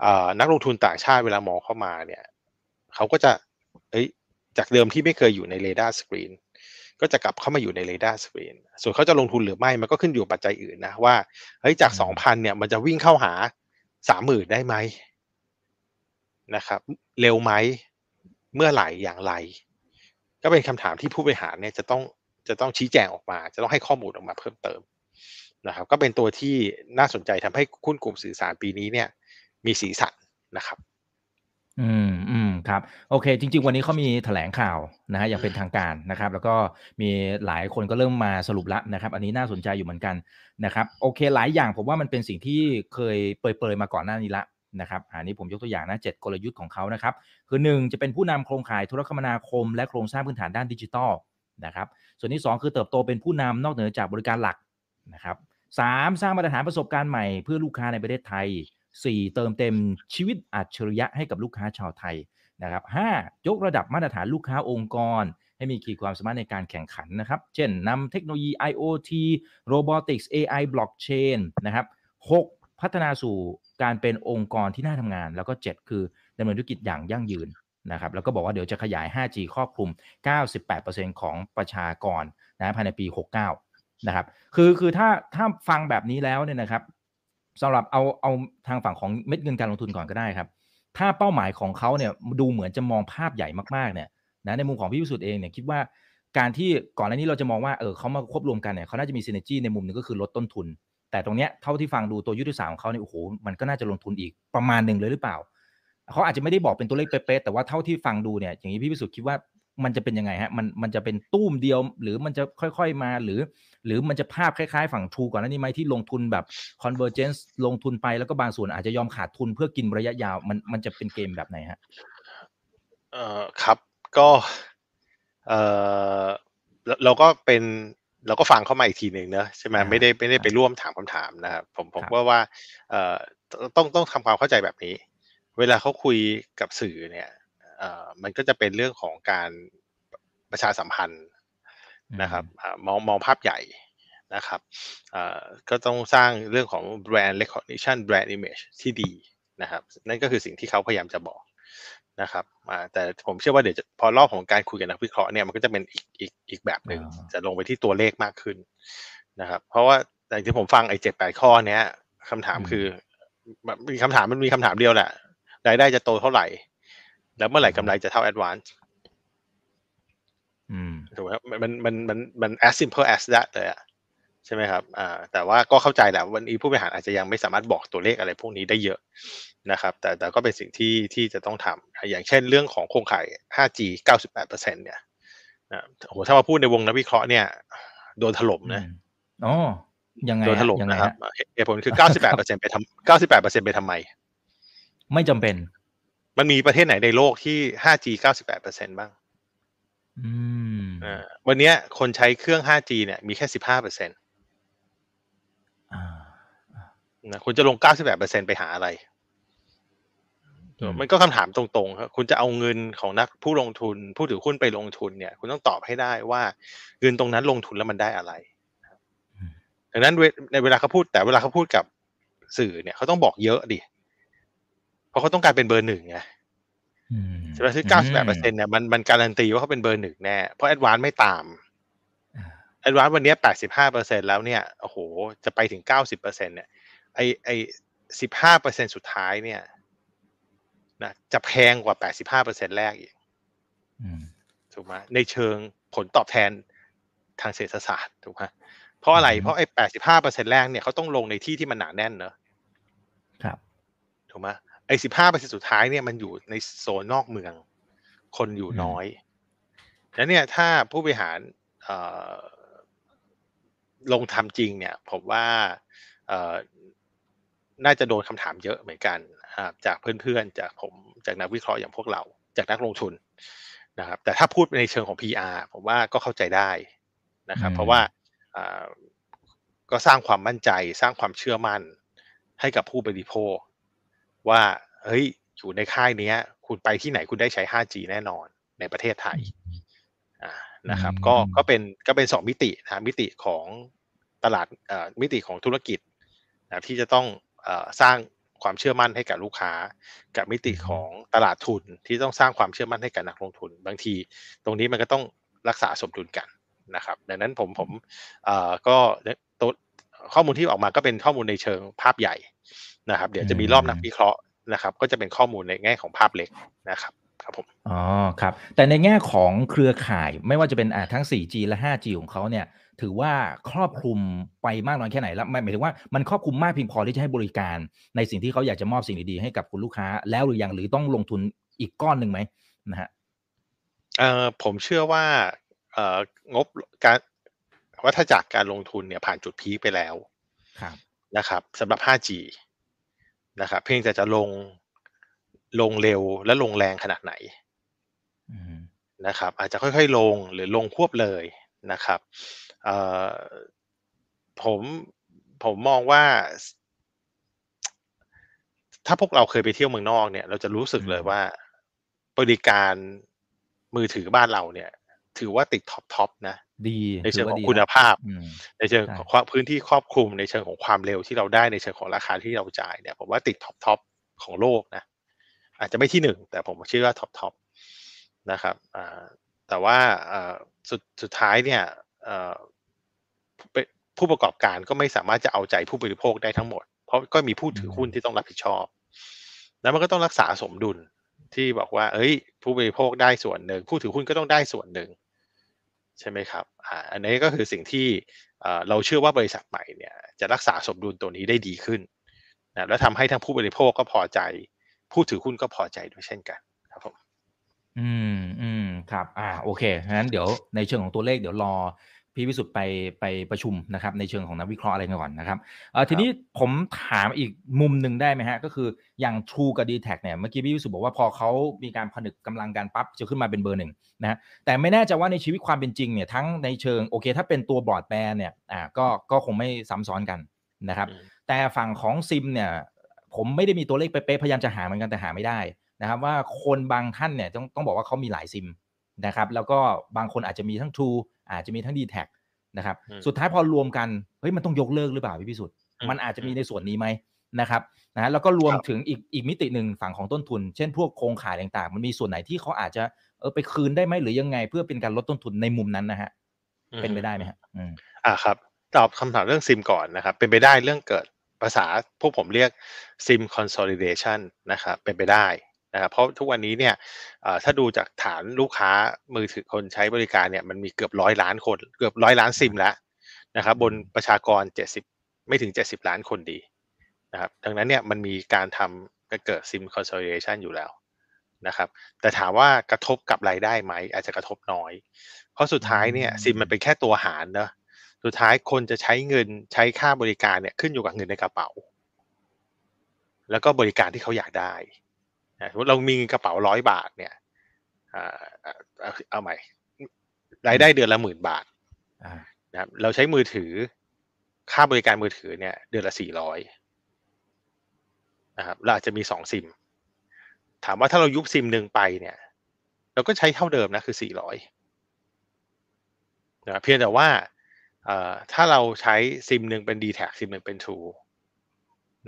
[0.00, 2.24] เอ่อนักลงทุนต่างชาติเวลามองเข้ามาเนี่ย
[2.94, 3.32] เขาก็จะ
[3.90, 4.06] เอ้ย
[4.58, 6.32] จากเดิมที่ไม่เคยอยู่ในเรดาร์สกรีน
[7.00, 11.14] ก็จะกลับเข้ามาอยู่ในเรดาร์สกรีนส่วนเขาจะลงทุนหรือไม่มันก็ขึ้นอยู่กับปัจจัยอื่นนะว่า
[11.62, 13.32] เฮ้ยจากสองพันเนี่ยมันจะวิ่งเข้าหา
[14.08, 14.74] สามหมื่นได้ไหม
[16.56, 16.80] นะครับ
[17.20, 17.52] เร็วไหม
[18.54, 19.32] เมื่อไหร่อย่างไร
[20.42, 22.02] ก็เป็นคำถามที่ผู้บริหารเนี่ยจะต้อง
[22.48, 24.80] จะต้องชี้แจงออกมา จะต้องให้ข้อมูลออกมาเพิ่มเติม
[25.68, 26.56] นะครับ ก็เป็นตัวที่
[26.98, 29.08] น่าสนใจทำให้หุ้นกลุ่มสื่อสารปีนี้เนี่ย
[29.66, 30.14] มีสีสัน
[30.56, 30.78] นะครับ
[31.80, 32.80] อืมอืมครับ
[33.10, 34.78] โอเค จริง ๆ วันนี้เขามีแถลงข่าว
[35.12, 36.54] นะฮะอย่างเป็นทางการนะครับ แล้วก็
[37.00, 37.10] มี
[37.46, 40.14] หลายคนก็เริ่มมาสรุปล้วนะครับ อันนี้น่าสนใจอยู่เหมือนกัน
[40.64, 42.60] นะครับ โอเค หลายอย่างผมว่ามันเป็นสิ่งที่
[42.94, 44.44] เคยเปรยๆมาก่อนหน้านี้ละ
[44.80, 47.14] นะครับอันนี้ผมยกตัวอย่างนะเจ็ดกลยุทธ์ของเขานะครับ
[47.48, 51.10] คือหนึ่งจะเป็นผู้นำโครงข่ายธุรคมนาคม และโครงสร้างพื้นฐานด้านดิจิทัล
[51.64, 51.86] นะครับ
[52.20, 54.56] ส่วนที่ 2 คือเติบโตเป็นผู้นำนอกเหนือจากบริการหลัก
[55.14, 55.36] นะครับ
[55.78, 58.48] สามสร้างมาตรฐานประสบการณ์ใหม่เพื่อลูกค้าในประเทศไทย
[59.04, 59.74] 4 เติมเต็ม
[60.14, 62.16] ชีวิตอัจฉริยะให้กับลูกค้าชาวไทย
[62.62, 63.10] นะครับห้า
[63.46, 65.24] ยกระดับมาตรฐานลูกค้าองค์กร
[65.56, 69.10] ให้มีขีดความสามารถในการแข่งขันนะครับ เช่นนำเทคโนโลยี IoT
[69.72, 71.86] Robotics AI Blockchain นะครับ
[72.32, 73.36] 6 พัฒนาสู่
[73.82, 76.02] การเป็นองค์กรที่น่าทำงาน แล้วก็ 7 คือ
[76.38, 77.48] ดำเนินธุรกิจอย่างยั่งยืน
[77.92, 79.90] นะครับแล้วก็บอกว่าเดี๋ยวจะขยาย 5G ครอบคลุม
[80.54, 82.24] 98%ของประชากร
[82.58, 83.06] นะภายในปี
[83.56, 84.26] 69 นะครับ
[84.56, 86.82] คือคือถ้าถ้าฟังแบบนี้แล้วเนี่ยนะครับ
[87.60, 88.32] สำหรับเอาเอา
[88.68, 90.48] ทางฝั่งของเม็ดเงินการลงทุนก่อนก็ได้ครับ
[90.98, 92.10] ถ้าเป้าหมายของเขาเนี่ย
[92.40, 94.08] ดูเหมือนจะมองภาพใหญ่มากๆเนี่ย
[94.46, 95.78] นะในมุมของพี่วิสุทธ์เองเนี่ยคิดว่า
[96.38, 100.66] การที่ก่อนหน้านี้เราจะมองว่าเออเขามาควบรวมกันเนี่ยเขาน่าจะมีซีเนจีในมุมหนึ่งก็คือลดต้นทุน
[101.10, 103.14] แต่ตรงเนี้ยเท่าที่ฟังดูตัวยุทธศาสตร์ของเขาเนี่ยโอ้โห
[103.46, 105.36] มันก็น่าจะลงทุนอีกประมาณหนึ่งเลยหรือเปล่า
[106.12, 109.36] เขาอาจจะไม่ได้บอกเป็นตัวเลขเป๊ะๆแต่ว่าเท่าที่ฟังดูเนี่ยอย่างนี้พี่วิสุทธ์คิดว่า
[109.84, 113.38] มันจะเป็นยังไงฮะมันมันจะเป็นตุ้มเดียว หรือมันจะค่อย ๆมา หรือ
[113.86, 116.44] หรือมันจะภาพคล้ายๆ ฝั่งทรูก่อนหน้านี้ไหมที่ลงทุนแบบ
[116.82, 121.78] convergence ลงทุนไปแล้วก็บางส่วนอาจจะยอมขาดทุนเพื่อกินระยะยาวมันมันจะเป็นเกมแบบไหนฮะ
[123.12, 123.78] เอ่อครับ
[124.18, 124.28] ก็
[125.48, 125.60] เอ่
[126.24, 126.26] อ
[126.86, 127.62] เราเราก็เป็น
[128.28, 132.40] เราก็ฟังเข้ามาอีกทีหนึ่งเนอะใช่ไหมอ่าไม่ได้ไม่ได้ไปร่วมถามคำถามนะครับผมผมครับว่าว่า
[132.90, 133.16] เอ่อ
[133.76, 134.94] ต้องต้องทำความเข้าใจแบบนี้
[135.58, 136.18] เวลาเขาคุย
[136.60, 137.28] กับสื่อเนี่ย
[137.78, 139.50] เอ่อมันก็จะเป็นเรื่องของการ
[140.50, 141.24] ประชาสัมพันธ์
[142.22, 143.58] นะครับอ่ามองมองภาพใหญ่
[144.34, 144.60] นะครับ
[145.12, 149.10] เอ่อก็ต้องสร้างเรื่องของ brand recognition brand image ที่ดี
[149.62, 151.40] นะครับ นั่นก็คือสิ่งที่เขาพยายามจะบอก
[152.22, 158.56] นะครับอ่าแต่ผมเชื่อว่าเดี๋ยวจะพอรอบของการคุยกับนักวิเคราะห์เนี่ยมันก็จะเป็นอีกอีกอีกแบบหนึ่งอ่าจะลงไปที่ตัวเลขมากขึ้น
[159.40, 159.96] นะครับ เพราะว่า
[160.28, 161.82] อย่างที่ผมฟังไอ้เจ็ดแปดข้อเนี้ย
[162.30, 162.84] คำถามคือ
[163.66, 165.10] แบบมีคำถามมันมีคำถามเดียวแหละ
[165.68, 166.46] รายได้จะโตเท่าไหร่
[167.38, 168.66] แล้วเมื่อไหร่กำไรจะเท่า advance
[170.72, 173.80] อืม ถูกไหมครับมันมันมันมัน as simple as that เลยอะ
[174.46, 178.98] ใช่ไหมครับอ่าแต่ว่าก็เข้าใจแหละวันนี้ผู้บริหารอาจจะยังไม่สามารถบอกตัวเลขอะไรพวกนี้ได้เยอะ
[179.72, 183.24] นะครับ แต่แต่ก็เป็นสิ่งที่ที่จะต้องทำอย่างเช่นเรื่องของโครงข่าย
[183.56, 183.80] 5G
[184.28, 185.00] 98%เนี่ย
[185.72, 187.44] นะโอ้โหถ้ามาพูดในวงนักวิเคราะห์เนี่ย
[188.20, 188.84] โดนถล่มนะ
[189.44, 189.54] อ๋อ
[190.30, 191.94] ยังไงโดนถล่มยังไงนะครับฮะเหตุผลคือ
[192.26, 193.92] 98%ไปทำ98%ไปทำไม
[195.14, 195.54] ไม่จำเป็น
[196.38, 198.06] มันมีประเทศไหนในโลกที่ 5G
[198.52, 199.24] 98%บ้างอืมอ่า
[201.48, 204.08] วันเนี้ยคนใช้เครื่อง 5G เนี่ยมีแค่15%
[205.94, 206.04] อ่า
[207.32, 207.76] นะคุณจะลง
[208.12, 208.88] 98%ไปหาอะไร
[210.80, 216.42] อืมมันก็คำถามตรงๆครับคุณจะเอาเงินของนักผู้ลงทุน ผู้ถือหุ้นไปลงทุนเนี่ย คุณต้องตอบให้ได้ว่า
[217.00, 218.32] เงินตรงนั้นลงทุนแล้วมันได้อะไร
[219.92, 221.84] ดังนั้นเวในเวลาเขาพูดแต่เวลาเขาพูดกับ
[222.58, 223.78] สื่อเนี่ยเขาต้องบอกเยอะดิ
[225.08, 226.18] เพราะเขาต้องการเป็นเบอร์หนึ่งไง
[227.12, 231.44] อืม ใช่ไหมซึ่งเก้าสิบแปดเปอร์เซ็นเนี่ยมันมันการันตีว่าเขาเป็นเบอร์หนึ่งแน่ เพราะแอดวานซ์ไม่ตาม
[232.36, 232.44] อ่า
[232.82, 234.96] แอดวานซ์วันนี้แปดสิบห้าเปอร์เซ็นแล้วเนี่ยโอ้โห
[235.44, 236.68] จะไปถึงเก้าสิบเปอร์เซ็นเนี่ย
[237.14, 237.50] ไอไอ
[238.20, 239.60] สิบห้าเปอร์เซ็นสุดท้ายเนี่ย
[241.02, 243.12] นะจะแพงกว่าแปดสิบห้าเปอร์เซ็นแรกอีก
[244.02, 244.20] อืม
[244.74, 245.56] ถูกไหมในเชิง
[245.94, 246.50] ผลตอบแทน
[247.40, 248.42] ทางเศรษฐศาสตร์ถูกไหม
[249.00, 252.34] เพราะอะไรอืมเพราะไอ้แปดสิบห้าเปอร์เซ็นแรกเนี่ยเขาต้องลงในที่ที่มันหนาแน่นเนอะ
[253.44, 253.58] ครับ
[254.30, 254.48] ถูกไหม
[254.86, 257.52] ไอ้สิบห้าเปอร์เซ็นสุดท้ายเนี่ยมันอยู่ในโซนนอกเมือง
[258.36, 259.04] คนอยู่อืมน้อย
[260.14, 261.38] แล้วเนี่ยถ้าผู้บริหาร
[261.84, 261.96] เอ่
[262.30, 262.34] อ
[264.12, 265.46] ลงทำจริงเนี่ย ผมว่า
[266.28, 266.54] เอ่อ
[267.84, 270.92] น่าจะโดนคำถามเยอะเหมือนกันนะครับจากเพื่อนๆ จากผม
[271.26, 272.22] จากนักวิเคราะห์อย่างพวกเรา
[272.56, 273.12] จากนักลงทุน
[273.98, 276.70] นะครับ แต่ถ้าพูดในเชิงของ PR ผมว่าก็เข้าใจได้
[277.50, 278.00] นะครับอืมเพราะว่า
[278.56, 278.84] อ่า
[279.90, 281.82] ก็สร้างความมั่นใจ สร้างความเชื่อมั่น
[282.60, 283.56] ให้กับผู้บริโภค
[284.48, 284.62] ว่า
[285.04, 285.24] เฮ้ย
[285.58, 286.36] อยู่ในค่ายเนี้ย
[286.66, 288.46] คุณไปที่ไหนคุณได้ใช้ 5G แน่นอน
[288.80, 289.38] ในประเทศไทย
[290.42, 290.52] อ่า
[290.90, 293.64] นะครับอืมก็ก็เป็นก็เป็นสองมิตินะมิติของ
[294.44, 295.98] ตลาดเอ่อมิติของธุรกิจ
[296.68, 297.26] นะที่จะต้อง
[297.62, 298.16] เอ่อสร้าง
[298.62, 299.72] ความเชื่อมั่นให้กับลูกค้า
[300.36, 304.14] กับมิติของตลาดทุนที่ต้องสร้างความเชื่อมั่นให้กับนักลงทุน บางที
[304.64, 305.22] ตรงนี้มันก็ต้อง
[305.68, 306.48] รักษาสมดุลกัน
[306.96, 307.90] นะครับ ดังนั้นผมผม
[308.44, 308.96] เอ่อก็
[309.60, 309.70] ตัว
[310.34, 312.34] ข้อมูลที่ออกมาก็เป็นข้อมูลในเชิงภาพใหญ่
[313.10, 314.38] นะครับ เดี๋ยวจะมีรอบนักวิเคราะห์
[314.72, 316.48] นะครับ ก็จะเป็นข้อมูลในแง่ของภาพเล็ก
[316.90, 318.00] นะครับครับผมอ๋อ
[318.40, 322.66] ครับ แต่ในแง่ของเครือข่ายไม่ว่าจะเป็นอ่าทั้ง 4G และ 5G ของเขาเนี่ย
[323.00, 323.32] ถือว่า
[323.70, 324.18] ครอบคลุม
[324.62, 327.78] ไปมากน้อยแค่ไหนแล้วหมายหมายถึงว่ามันครอบคลุมมากเพียงพอที่จะให้บริการ
[328.16, 331.40] ในสิ่งที่เขาอยากจะมอบสิ่งดีๆให้กับคุณลูกค้า แล้วหรือยังหรือต้องลงทุน
[331.80, 332.38] อีกก้อนหนึ่งไหม
[332.90, 333.08] นะฮะ
[334.18, 335.24] เอ่อผมเชื่อว่า
[335.92, 336.18] เอ่อ
[336.54, 336.66] งบ
[337.04, 337.18] การ
[338.04, 340.14] วัฏจักรการลงทุนเนี่ยผ่านจุดพีคไปแล้ว
[340.80, 340.94] ครับ
[341.36, 342.30] นะครับสำหรับ 5G
[343.60, 344.48] นะครับเพียงแต่จะลง
[345.80, 347.32] ลงเร็วและลงแรงขนาดไหน
[348.50, 348.74] อืม
[349.26, 351.44] นะครับ อาจจะค่อยๆลงหรือลงฮวบเลย
[351.92, 352.20] นะครับ
[352.84, 352.96] เอ่
[353.30, 353.34] อ
[354.62, 354.80] ผม
[355.64, 356.24] ผมมองว่า
[359.06, 361.40] ถ้าพวกเราเคยไปเที่ยวเมืองนอกเนี่ย เราจะรู้สึกเลยว่า
[362.38, 362.94] บริการ
[363.96, 364.90] มือถือบ้านเราเนี่ย
[365.38, 366.56] ถือว่าติด top top นะ
[366.88, 368.46] ดีในเชิงถืของว่าดีคุณรับภาพอืม
[368.78, 373.98] ในเชิงใช่ของความพื้นที่ครอบคลุมในเชิงของความเร็วที่เราได้ในเชิงของราคาที่เราจ่ายเนี่ยผมว่าติด top top
[374.42, 375.02] ของโลกนะ
[375.78, 377.52] อาจจะไม่ที่หนึ่งแต่ผมเชื่อว่าท็อปทอป
[378.52, 379.22] นะครับอ่า
[379.68, 379.96] แต่ว่า
[380.30, 380.54] อ่า
[380.88, 381.82] สุดสุดท้ายเนี่ย
[382.24, 382.54] เอ่อ
[383.72, 383.82] ผู้
[384.18, 388.84] ผู้ประกอบการก็ไม่สามารถจะเอาใจผู้บริโภคได้ทั้งหมด เพราะก็มีผู้ถือหุ้นที่ต้องรับผิดชอบ
[389.82, 390.98] แล้วมันก็ต้องรักษาสมดุล
[391.54, 395.08] ที่บอกว่า เอ้ย ผู้บริโภคได้ส่วนหนึ่ง ผู้ถือหุ้นก็ต้องได้ส่วนหนึ่ง
[396.20, 398.06] ใช่ไหมครับอ่าอันนี้ก็คือสิ่งที่
[398.88, 402.00] เราเชื่อว่าบริษัทใหม่เนี่ยจะรักษาสมดุลตัวนี้ได้ดีขึ้น
[402.76, 404.40] นะและทำให้ทั้งผู้บริโภคก็พอใจ
[405.12, 406.60] ผู้ถือหุ้นก็พอใจด้วยเช่นกัน
[406.92, 407.14] ครับผม
[407.98, 411.74] อืมอืมครับ อ่าโอเคงั้นเดี๋ยวในเชิงของตัวเลขเดี๋ยวรอ
[412.36, 412.80] พี่วิสุทธ์ไป
[413.20, 415.58] ไปประชุมนะครับ ในเชิงของนักวิเคราะห์อะไรกันก่อนนะครับ
[415.92, 416.70] เอ่อทีนี้ผม
[417.04, 418.88] ถามอีกมุมหนึ่งได้ไหมฮะ ก็คือ
[419.20, 421.50] อย่าง True กับ d t แทเนี่ยเมื่อกี้พี่วิสุทธ์บอกว่าพอเขา
[421.84, 430.38] มีการผนึกกำลังกันปั๊บจะขึ้นมาเป็นเบอร์หนึ่งนะฮะแต่ไม่แน่ใจว่าในชีวิตความเป็นจริงเนี่ยทั้งในเชิงโอเค ถ้าเป็นตัวบอร์ดแบนเนี่ยอ่าก็ก็คงไม่ซ้ำซ้อนกัน
[430.88, 432.70] นะครับอืมแต่ฝั่งของซิมเนี่ย
[433.34, 435.58] ผมไม่ได้มีตัวเลขเป๊ะๆพยายามจะหาเหมือนกันแต่หาไม่ได้
[436.00, 438.66] นะครับ ว่าคนบางท่านเนี่ยต้องต้องบอกว่าเขามีหลายซิม
[439.26, 439.78] นะครับ แล้วก็
[440.16, 441.18] บางคนอาจจะมีทั้ง True
[441.52, 442.16] อาจจะมีทั้ง d t แท
[442.76, 444.08] นะครับอืมสุดท้ายพอรวมกัน
[444.40, 447.06] เฮ้ยมันต้องยกเลิกหรือเปล่าพี่พิสุทธิ์อืมมันอาจจะมีในส่วนนี้ไหม
[447.60, 447.82] นะครับ
[448.14, 453.02] นะฮะแล้วก็รวมครับถึงอีกอีกมิติหนึ่งฝั่งของต้นทุน เช่นพวกโครงข่ายต่างๆ มันมีส่วนไหนที่เขาอาจจะ
[453.40, 456.30] เออไปคืนได้ไหมหรือยังไง เพื่อเป็นการลดต้นทุนในมุมนั้นนะฮะ
[457.02, 457.92] เป็นไปได้ไหมฮะอืม
[458.24, 458.56] อ่าครับ
[458.96, 461.26] ตอบคำถามเรื่องซิมก่อนนะครับ เป็นไปได้เรื่องเกิด
[461.62, 461.84] ภาษา
[462.20, 462.70] พวกผมเรียก
[463.26, 464.38] ซิม consolidation
[464.72, 465.46] นะครับเป็นไปได้
[465.96, 466.94] นะครับเพราะทุกวันนี้เนี่ย
[467.46, 468.90] อ่าถ้าดูจากฐานลูกค้า
[469.34, 472.94] มือถือคนใช้บริการเนี่ยมันมีเกือบร้อยล้านคน เกือบร้อยล้านซิมแล้ว
[473.56, 474.62] นะครับ บนประชากร
[475.04, 476.58] 70 ไม่ถึง 70 ล้านคนดี
[477.32, 480.90] นะครับดังนั้นเนี่ยมันมีการทำก็เกิดซิม consolidation อยู่แล้ว
[481.66, 481.88] นะครับ
[482.20, 484.92] แต่ถามว่ากระทบกับรายได้ไหม อาจจะกระทบน้อย
[485.54, 487.70] เพราะสุดท้ายเนี่ยอืมซิมมันเป็นแค่ตัวหารเนอะ
[488.24, 491.68] สุดท้ายคนจะใช้เงินใช้ค่าบริการเนี่ยขึ้นอยู่กับเงินในกระเป๋า
[493.50, 495.05] แล้วก็บริการที่เขาอยากได้นะ
[495.70, 497.34] สมมติเรามีเงินกระเป๋าร้อยบาทเนี่ย
[498.14, 499.56] อ่าเอาเอาเอาใหม่
[500.68, 501.64] รายได้เดือนละหมื่นบาท
[502.24, 502.34] อ่า
[502.72, 503.72] นะครับ เราใช้มือถือ
[504.72, 506.58] ค่าบริการมือถือเนี่ย เดือนละสี่ร้อย
[508.58, 509.66] นะครับเราอาจจะมีสองซิม
[510.84, 512.36] ถามว่าถ้าเรายุบซิมหนึ่งไปเนี่ย
[513.14, 514.56] เราก็ใช้เท่าเดิมนะคือสี่ร้อย
[516.66, 517.28] นะเพียงแต่ว่า
[518.04, 519.14] เอ่อถ้าเราใช้
[519.48, 521.08] ซิมหนึ่งเป็น d t แทซิมหนึ่งเป็น True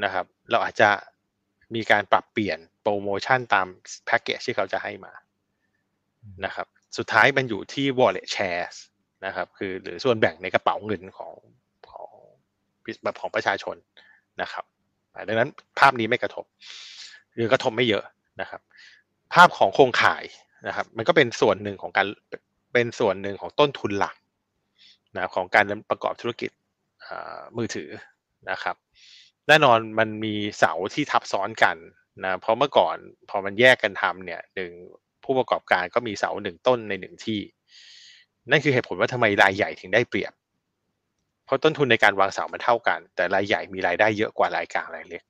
[0.05, 0.91] นะครับ เราอาจจะ
[1.75, 3.67] มีการปรับเปลี่ยนโปรโมชั่นตาม
[4.07, 5.13] แพ็กเกจที่เขาจะให้มา
[6.45, 8.77] นะครับ สุดท้ายมันอยู่ที่ wallet shares
[9.27, 11.35] นะครับ คือหรือส่วนแบ่งในกระเป๋าเงินของ
[11.91, 12.11] ของ
[13.03, 13.77] แบบของประชาชน
[14.43, 14.65] นะครับ
[15.15, 16.45] อ่าดังนั้นภาพนี้ไม่กระทบ
[17.35, 18.05] หรือกระทบไม่เยอะ
[18.41, 18.61] นะครับ
[19.35, 20.25] ภาพของโครงข่าย
[20.67, 22.07] นะครับ มันก็เป็นส่วนหนึ่งของการ
[22.73, 24.17] เป็นส่วนหนึ่งของต้นทุนหลัก
[25.17, 26.51] นะของการประกอบธุรกิจ
[27.05, 27.89] อ่ามือถือ
[28.51, 28.77] นะครับ
[29.49, 31.77] แน่นอนมันมีเสาที่ทับซ้อนกัน
[32.25, 32.97] นะเพราะเมื่อก่อน
[33.31, 34.71] พอมันแยกกันทำเนี่ยหนึ่ง
[35.25, 37.41] ผู้ประกอบการก็มีเสาหนึ่งต้นในหนึ่งที่
[38.51, 40.33] นั่นคือเหตุผลว่าทำไมรายใหญ่ถึงได้เปรียบ
[41.45, 45.23] เพราะต้นทุนในการวางเสามันเท่ากัน แต่รายใหญ่มีรายได้เยอะกว่ารายกลางรายเล็ก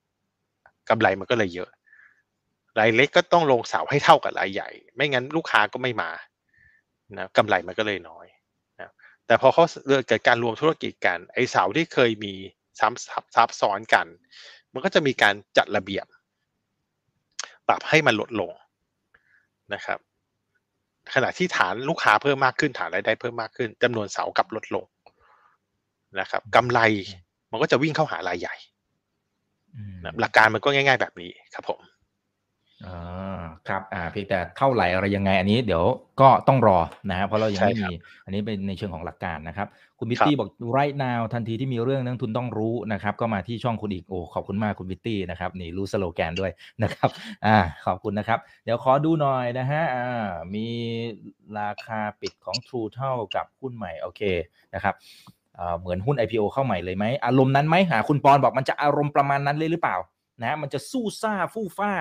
[0.89, 1.69] กำไรมันก็เลยเยอะ
[2.79, 6.11] รายเล็กก็ต้องลงเสาให้เท่ากับรายใหญ่ ไม่งั้นลูกค้าก็ไม่มา
[7.17, 8.27] นะกำไรมันก็เลยน้อย
[8.79, 8.91] นะ
[9.25, 9.63] แต่พอเขา
[10.07, 12.33] เกิดการรวมธุรกิจกันไอ้เสาที่เคยมี
[12.79, 14.07] ซ้ำซับซ้อนกัน
[14.73, 16.05] มันก็จะมีการจัดระเบียบ
[17.67, 18.51] ปรับให้มันลดลง
[19.73, 19.99] นะครับ
[21.13, 24.85] ขณะที่ฐานลูกค้าเพิ่มมากขึ้นฐานรายได้เพิ่มมากขึ้นจำนวนเสากลับลดลง
[26.19, 26.79] นะครับกำไร
[27.51, 28.55] มันก็จะวิ่งเข้าหารายใหญ่
[29.75, 31.79] อืมนะหลักการมันก็ง่าย ๆ แบบนี้ครับผม
[32.87, 35.83] อ่าครับอ่าเพียงแต่เท่าไหร่อะไรยังไง อันนี้เดี๋ยว
[36.21, 36.77] ก็ต้องรอ
[37.09, 39.67] นะฮะเพราะเรายังไม่ใช่ครับมีอันนี้เป็นในเชิงของหลักการนะครับ
[39.99, 46.51] คุณบิตครับตี้บอก right now ทันทีที่มีเรื่องนักทุนต้องรู้นะครับ ก็มาที่ช่องคุณอีกโอ้ขอบคุณมากคุณบิตตี้นะครับนี่รู้สโลแกนด้วย
[46.83, 47.09] นะครับ
[47.45, 50.67] อ่าขอบคุณนะครับ เดี๋ยวขอดูหน่อยนะฮะอ่ามี
[51.59, 54.21] ราคาปิดของ True เท่ากับหุ้นใหม่โอเค
[54.73, 54.95] นะครับ
[55.57, 59.97] อ่าเหมือนหุ้น IPO เข้าใหม่เลยไหมอารมณ์นั้นไหมหาคุณปอนบอกมันจะอารมณ์ประมาณนั้นเลยหรือเปล่า
[60.43, 61.93] นะมันจะสู้ซ่าฟู่ฟ้า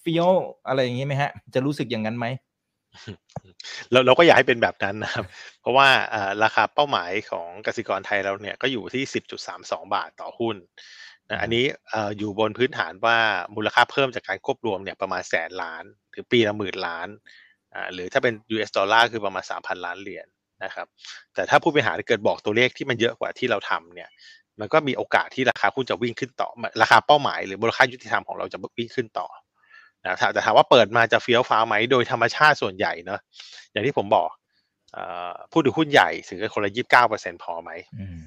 [0.00, 0.28] เฟี้ยว
[0.68, 2.26] อะไรอย่างงี้ไหมฮะ จะรู้สึกอย่างนั้นไหม
[3.90, 5.24] เราเราก็อยากให้เป็นแบบนั้นนะครับ
[5.60, 9.04] เพราะว่าอ่าราคาเป้าหมายของกสิกรไทยเราเนี่ยก็อยู่ที่
[9.48, 10.56] 10.32 บาทต่อหุ้น
[11.30, 13.16] อืนะมอันนี้เอ่ออยู่บนพื้นฐานว่า
[13.54, 15.84] มูลค่าเพิ่มจากการควบรวมเนี่ยประมาณแสนล้าน
[16.14, 17.08] ถึงปีละหมื่นล้าน
[17.74, 20.26] อ่าหรือถ้าเป็น US ดอลลาร์คือประมาณ 3,000 ล้านเหรียญ
[20.64, 20.86] นะครับ
[21.34, 24.10] แต่ถ้าผู้บริหารเกิดบอกตัวเลขที่มันเยอะกว่าที่เราทำเนี่ย
[24.60, 26.48] มันก็มีโอกาสที่ราคาหุ้นจะวิ่งขึ้นต่อ
[26.82, 29.28] ราคาเป้าหมายหรือมูลค่ายุติธรรมของเราจะวิ่งขึ้นต่อ
[30.06, 33.20] นะถ้าแต่ถามว่าเปิดมาจะเฟี้ยวฟ้าวไหมโดยธรรมชาติส่วนใหญ่เนอะ
[33.72, 34.28] อย่างที่ผมบอก
[34.92, 38.22] เอ่อผู้ถือหุ้นใหญ่ถือกันคนละยี่สิบเก้าเปอร์เซ็นพอไหมอืม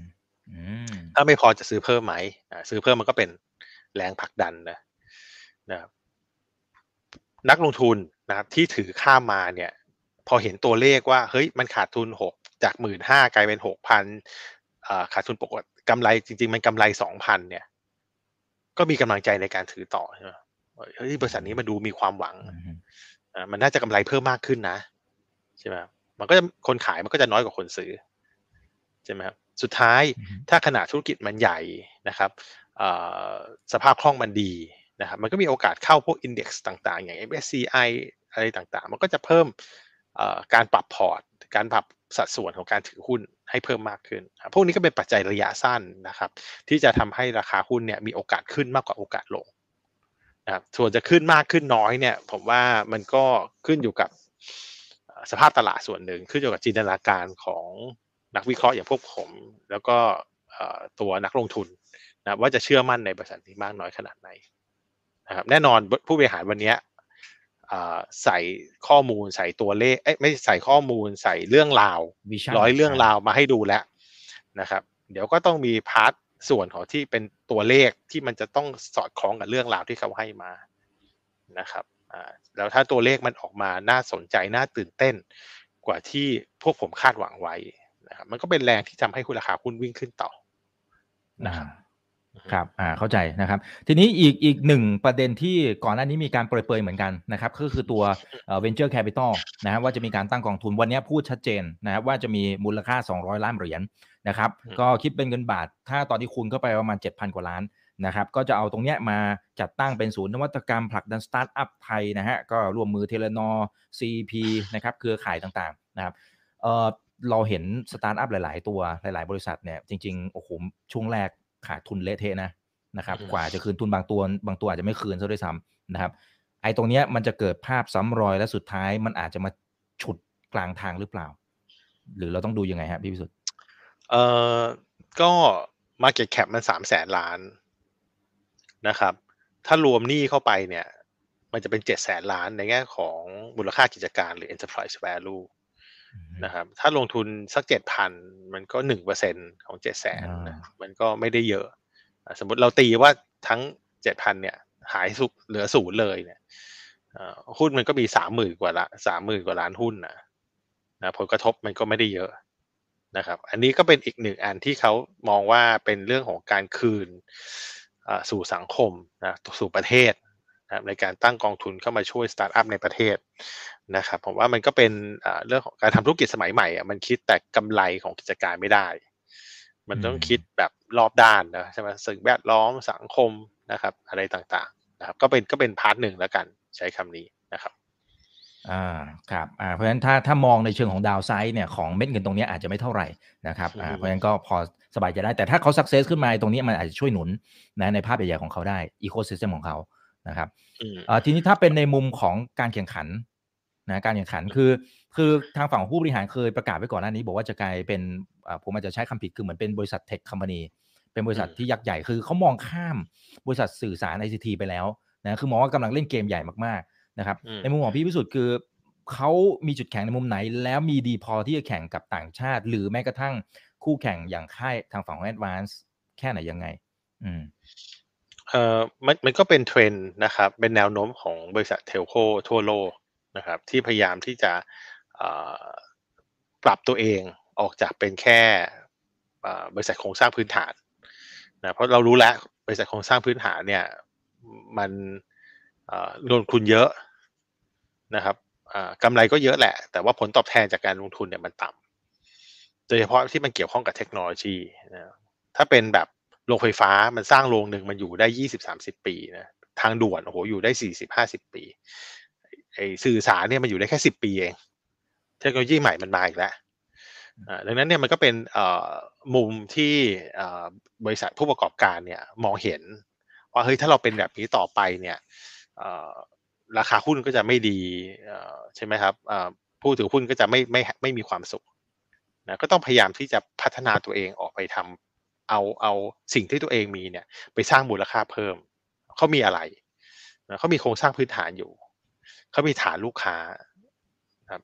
[0.51, 0.59] อื
[0.91, 2.15] มถ้าไม่พอจะซื้อเพิ่มไหม
[2.51, 3.29] อ่าซื้อเพิ่มมันก็เป็น
[3.95, 4.77] แรงผลักดันนะ
[5.71, 5.89] นะครับ
[7.49, 7.97] นักลงทุน
[8.29, 9.71] นะครับที่ถือข้ามมาเนี่ย
[10.27, 12.33] พอเห็นตัวเลขว่าเฮ้ยมันขาดทุนหก
[12.63, 14.03] จากหมื่นห้ากลายเป็นหกพัน
[15.13, 17.65] ขาดทุนปกติกำไรจริง ๆ มันกำไรสองพันเนี่ย
[18.77, 20.31] ก็มีกำลังใจในการถือต่อใช่ไหม
[20.97, 22.77] เฮ้ยบริษัทนี้มันดูมีความหวังอืม
[23.33, 24.77] อ่ามันน่าจะกำไรเพิ่มมากขึ้นนะ
[25.59, 27.91] ใช่ไหมครับมันก็จะคนขายมันก็จะน้อยกว่าคนซื้อ
[29.05, 31.59] ใช่ไหมครับสุดท้ายอืมถ้าขนาดธุรกิจมันใหญ่
[32.09, 32.31] นะครับ
[32.77, 32.89] เอ่
[33.31, 33.33] อ
[33.73, 34.53] สภาพคล่องมันดี
[35.01, 37.87] นะครับมันก็มีโอกาสเข้าพวกอินเด็กซ์ต่างๆ อย่าง MSCI
[38.31, 39.45] อะไรต่างๆ มันก็จะเพิ่ม
[40.15, 41.21] เอ่อการปรับพอร์ต
[41.55, 41.85] การปรับ
[42.17, 46.29] สัดส่วนของการถือหุ้นให้เพิ่มมากขึ้นอะพวกนี้ก็เป็นปัจจัยระยะสั้นนะครับ
[46.69, 49.45] ที่จะทำให้ราคาหุ้นเนี่ยมีโอกาสขึ้นมากกว่าโอกาสลง
[50.45, 53.23] นะครับส่วนจะขึ้นมากขึ้นน้อยเนี่ย ผมว่ามันก็
[53.67, 54.09] ขึ้นอยู่กับ
[55.07, 57.67] เอ่อสภาพตลาดส่วนหนึ่งขึ้นอยู่กับจินตนาการของ
[58.35, 59.29] นักวิเคราะห์อย่างพวกผม
[59.71, 59.97] แล้วก็
[60.51, 61.67] เอ่อตัวนักลงทุน
[62.23, 64.29] นะว่าจะเชื่อมั่นในบริษัทนี้มากน้อยขนาดไหน
[65.27, 66.77] นะครับแน่นอนผู้บริหารวันเนี้ย
[67.71, 68.37] อ่าใส่
[68.87, 71.99] ข้อมูลใส่ตัวเลขเอ้ยไม่ใส่ข้อมูลใส่เรื่องราว
[72.31, 73.83] vision ร้อยเรื่องราวมาให้ดูแล้ว
[74.59, 76.13] นะครับ เดี๋ยวก็ต้องมี part
[76.49, 80.51] ส่วนของที่เป็น ตัวเลขที่มันจะต้องสอดคล้องกับเรื่องราวที่เขาให้มา
[81.59, 81.85] นะครับ
[82.57, 85.15] แล้วถ้าตัวเลขมันออกมาน่าสนใจน่าตื่นเต้น
[85.85, 86.27] กว่าที่
[86.61, 87.55] พวกผมคาดหวังไว้
[88.09, 90.31] นะครับมันก็เป็นแรงที่ทำให้คุณราคาหุ้นวิ่งขึ้นต่อ
[91.45, 91.67] นะครับ
[92.51, 98.03] ครับ อ่า เข้าใจนะครับ ทีนี้อีกอีกหนึ่งประเด็นที่ก่อนหน้านี้มีการเปรยๆเหมือนกันนะครับ ก็คือตัว
[98.47, 99.31] เอ่อ venture capital
[99.65, 103.81] นะฮะว่าจะมีการตั้งกองทุนวันนี้พูดชัดเจนนะครับว่าจะมีมูลค่า 200 ล้านเหรียญ
[104.27, 107.63] นะครับอืมก็คิดเป็นเงินบาท ถ้าตอนที่คูณเข้าไปประมาณ 7,000 กว่าล้าน
[108.05, 109.19] นะครับ ก็จะเอาตรงเนี้ยมา
[109.59, 113.49] จัดตั้งเป็นศูนย์นวัตกรรมผลักดันสตาร์ทอัพไทยนะฮะ ก็ร่วมมือเทเลนอ
[113.99, 114.33] CP
[114.75, 116.13] นะครับ เครือข่ายต่างๆ นะครับ
[116.61, 116.87] เออ
[117.29, 120.49] เราเห็นสตาร์ทอัพหลาย ๆ ตัวหลาย ๆ บริษัทเนี่ยจริงๆโอ้โห
[120.93, 121.29] ช่วงแรก
[121.67, 122.49] ขาดทุนเละเทะนะ
[122.97, 126.11] นะครับอืมกว่าจะคืนทุนบางตัวบางตัวอาจจะไม่คืนซะด้วยซ้ำนะครับ
[126.61, 129.49] ไอ้ตรงเนี้ยมันจะเกิดภาพซ้ำรอยและสุดท้ายมันอาจจะมา
[130.01, 130.17] ฉุด
[130.53, 131.27] กลางทางหรือเปล่า
[132.17, 133.35] หรือเราต้องดูยังไงฮะพี่พิสุทธิ์
[134.09, 134.23] เอ่
[134.57, 134.61] อ
[135.21, 135.31] ก็
[136.03, 137.39] Market Cap มันสามแสนล้าน
[138.87, 139.13] นะครับ
[139.67, 140.87] ถ้ารวมหนี้เข้าไปเนี่ย
[141.53, 143.19] มันจะเป็นเจ็ดแสนล้านในแง่ของ
[143.57, 145.43] มูลค่ากิจการหรือ enterprise value
[146.43, 148.11] นะครับถ้าลงทุนสักเจ็ดพัน
[148.53, 149.35] มันก็หนึ่งเปอร์เซ็น
[149.67, 151.67] ของเจ็ดแสนอ่ามันก็ไม่ได้เยอะ
[152.25, 153.11] อะสมมติเราตีว่า
[153.47, 153.61] ทั้ง
[154.03, 154.57] เจ็ดพันเนี่ย
[154.93, 156.39] หายสุเหลือศูนย์เลยเนี่ย
[157.13, 160.15] เอ่อหุ้นมันก็มีสามหมื่นกว่าละสามหมื่นกว่าล้านหุ้นนะ
[161.01, 162.31] นะผลกระทบมันก็ไม่ได้เยอะ
[163.17, 164.93] นะครับ อันนี้ก็เป็นอีกหนึ่งอันที่เขา
[165.29, 167.07] มองว่าเป็นเรื่องของการคืน
[168.07, 168.91] อ่าสู่สังคม
[169.23, 170.13] นะสู่ประเทศ
[170.73, 173.17] นะครับในการตั้งกองทุนเข้ามาช่วยสตาร์ทอัพในประเทศ
[173.97, 174.91] นะครับผมว่ามันก็เป็น
[175.25, 178.87] อ่าเรื่องของการทำธุรกิจสมัยใหม่อะมันคิดแต่กำไรของกิจการไม่ได้
[179.89, 183.31] มันต้องอืมคิดแบบรอบด้านนะใช่ไหมสิ่งแวดล้อมสังคม
[183.71, 186.45] นะครับอะไรต่างๆนะครับก็เป็นก็เป็น part หนึ่งแล้วกัน
[186.77, 187.73] ใช้คำนี้นะครับ
[188.69, 188.99] อ่า
[189.31, 193.07] ครับอ่าเพราะฉะนั้นถ้าถ้ามองในเชิงของ downside เนี่ยของเม็ดเงินตรงเนี้ยอาจจะไม่เท่าไหร่
[193.47, 194.55] นะครับอ่าอืมเพราะฉะนั้นก็พอ
[194.95, 197.29] สบายใจได้แต่ถ้าเขา success ขึ้นมาตรงนี้มันอาจจะช่วยหนุน
[197.81, 199.77] นะในภาพใหญ่ๆของเขาได้อีโค y ิสเต็มของเขา
[200.27, 200.49] นะครับ
[200.81, 203.07] อืมเอ่อทีนี้ถ้าเป็นในมุมของการแข่งขัน
[203.89, 204.71] นะการแข่งขันคือ
[205.15, 208.01] คือทางฝั่งของผู้บริหารเคยประกาศไว้ก่อนหน้านี้ บอกว่าจะกลายเป็น
[208.47, 210.61] อ่าผมอาจจะใช้คำผิดคือเหมือนเป็นบริษัท tech company
[211.13, 212.97] เป็นบริษัทอืมที่ยักษ์ใหญ่คือเขามองข้าม
[213.47, 214.85] บริษัทสื่อสาร ICT ไปแล้ว
[215.23, 218.49] นะคือมองว่ากำลังเล่นเกมใหญ่มากๆนะครับอืมในมุมของพี่พิสุทธิ์คือ
[219.13, 219.31] เขา
[219.67, 223.33] มีจุดแข็งในมุมไหน แล้วมีดีพอที่จะแข่งกับต่างชาติ หรือแม้กระทั่ง
[223.83, 225.71] คู่แข่งอย่างค่ายทางฝั่งของ Advance
[226.19, 226.67] แค่ไหนยังไง
[227.23, 227.41] อืม
[228.49, 232.13] เอ่อมันมันก็เป็นเทรนด์นะครับ เป็นแนวโน้มของบริษัทเทลโค
[232.49, 232.89] ทั่วโลก
[233.37, 234.51] นะครับ ที่พยายามที่จะ
[236.63, 237.21] ปรับตัวเอง
[237.59, 238.41] ออกจากเป็นแค่
[239.75, 240.73] บริษัทโครงสร้างพื้นฐาน
[241.61, 242.33] นะเพราะเรารู้แล้ว
[242.67, 243.83] บริษัทโครงสร้างพื้นฐานเนี่ย
[244.77, 244.91] มัน
[246.31, 246.89] ลงทุนเยอะ
[248.15, 248.35] นะครับ
[249.03, 254.55] กำไรก็เยอะแหละ แต่ว่าผลตอบแทนจากการลงทุนเนี่ยมันต่ำโดยเฉพาะที่มันเกี่ยวข้องกับเทคโนโลยี
[254.93, 255.01] นะ
[255.55, 256.07] ถ้าเป็นแบบ
[256.47, 259.47] โรงไฟฟ้ามันสร้างโรงหนึ่งมันอยู่ได้ยี่สิบสามสิบปีนะ
[259.81, 261.63] ทางด่วนโอ้โหอยู่ได้สี่สิบห้าสิบปี
[262.75, 264.53] ไอ้สื่อสารเนี่ยมันอยู่ได้แค่สิบปีเอง
[265.39, 266.53] เทคโนโลยีใหม่มันมาอีกแล้ว
[267.47, 268.89] อ่าดังนั้นเนี่ยมันก็เป็นเอ่อ
[269.35, 269.93] มุมที่
[270.35, 270.65] เอ่อ
[271.05, 272.81] บริษัทผู้ประกอบการเนี่ยมองเห็น
[273.53, 275.17] ว่าเฮ้ยถ้าเราเป็นแบบนี้ต่อไปเนี่ย
[275.77, 276.13] เอ่อ
[276.77, 277.79] ราคาหุ้นก็จะไม่ดี
[278.27, 279.47] เอ่อใช่ไหมครับเอ่อ
[279.81, 281.63] ผู้ถือหุ้นก็จะไม่ไม่ไม่มีความสุข
[282.47, 285.12] นะก็ต้องพยายามที่จะพัฒนาตัวเองออกไปทำ
[285.53, 285.93] เอาเอา
[286.33, 288.55] สิ่งที่ตัวเองมีเนี่ยไปสร้างมูลค่าเพิ่ม
[289.17, 289.59] เขามีอะไร
[290.49, 291.71] นะเขามีโครงสร้างพื้นฐานอยู่
[292.51, 293.37] เขามีฐานลูกค้า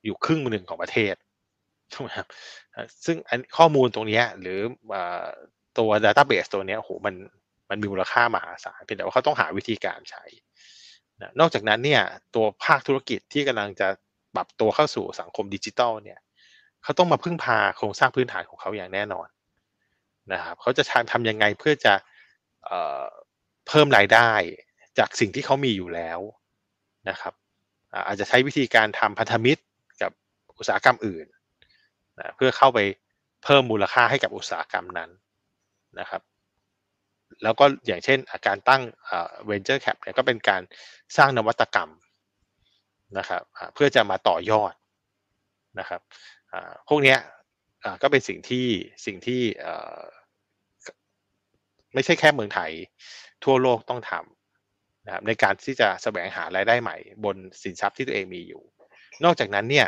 [0.06, 1.15] อยู่ครึ่งหนึ่งของประเทศ
[1.93, 2.28] ถูกไหมครับ
[3.06, 3.17] ซึ่ง
[3.58, 4.60] ข้อมูลตรงนี้หรือ
[5.78, 7.15] ตัว Database ตัวนี้โหมัน
[7.69, 10.23] มันมีมูลค่ามหาศาลเพียงแต่ว่าเขาต้องหาวิธีการใช้
[11.21, 12.02] นะนอกจากนั้นเนี่ย
[12.36, 13.88] ตัวภาคธุรกิจที่กำลังจะ
[14.36, 16.19] ปรับตัวเข้าสู่สังคมดิจิทัลเนี่ย
[16.84, 19.28] เขาต้องมาพึ่งพาโครงสร้างพื้นฐานของเขาอย่างแน่นอน
[20.34, 21.94] นะครับเขาจะทำทำยังไงเพื่อจะ
[22.65, 22.72] เอ
[23.68, 24.32] เพิ่มรายได้
[25.00, 26.20] จากสิ่งที่เขามีอยู่แล้ว
[27.10, 27.34] นะครับ
[28.08, 29.62] อาจจะใช้วิธีการทำพันธมิตร
[30.02, 30.12] กับ
[30.58, 31.26] อุตสาหกรรมอื่น
[32.20, 32.80] นะเพื่อเข้าไป
[33.44, 35.10] เพิ่มมูลค่าให้กับอุตสาหกรรมนั้น
[36.00, 36.22] นะครับ
[37.44, 40.62] แล้วก็อย่างเช่นอาการตั้งเอ่อ venture cap เนี่ยก็เป็นการ
[41.18, 41.89] สร้างนวัตกรรม
[43.18, 43.42] นะครับ
[43.74, 44.74] เพื่อจะมาต่อยอด
[45.80, 46.02] นะครับ
[46.88, 47.15] พวกนี้
[48.02, 48.68] ก็เป็นสิ่งที่
[49.06, 49.42] สิ่งที่
[51.93, 52.71] ไม่ใช่แค่เมืองไทย
[53.43, 58.62] ทั่วโลกต้องทำนะครับในการที่จะแสวงหารายได้ใหม่ บนสินทรัพย์ที่ตัวเองมีอยู่
[59.23, 59.88] นอกจากนั้นเนี่ย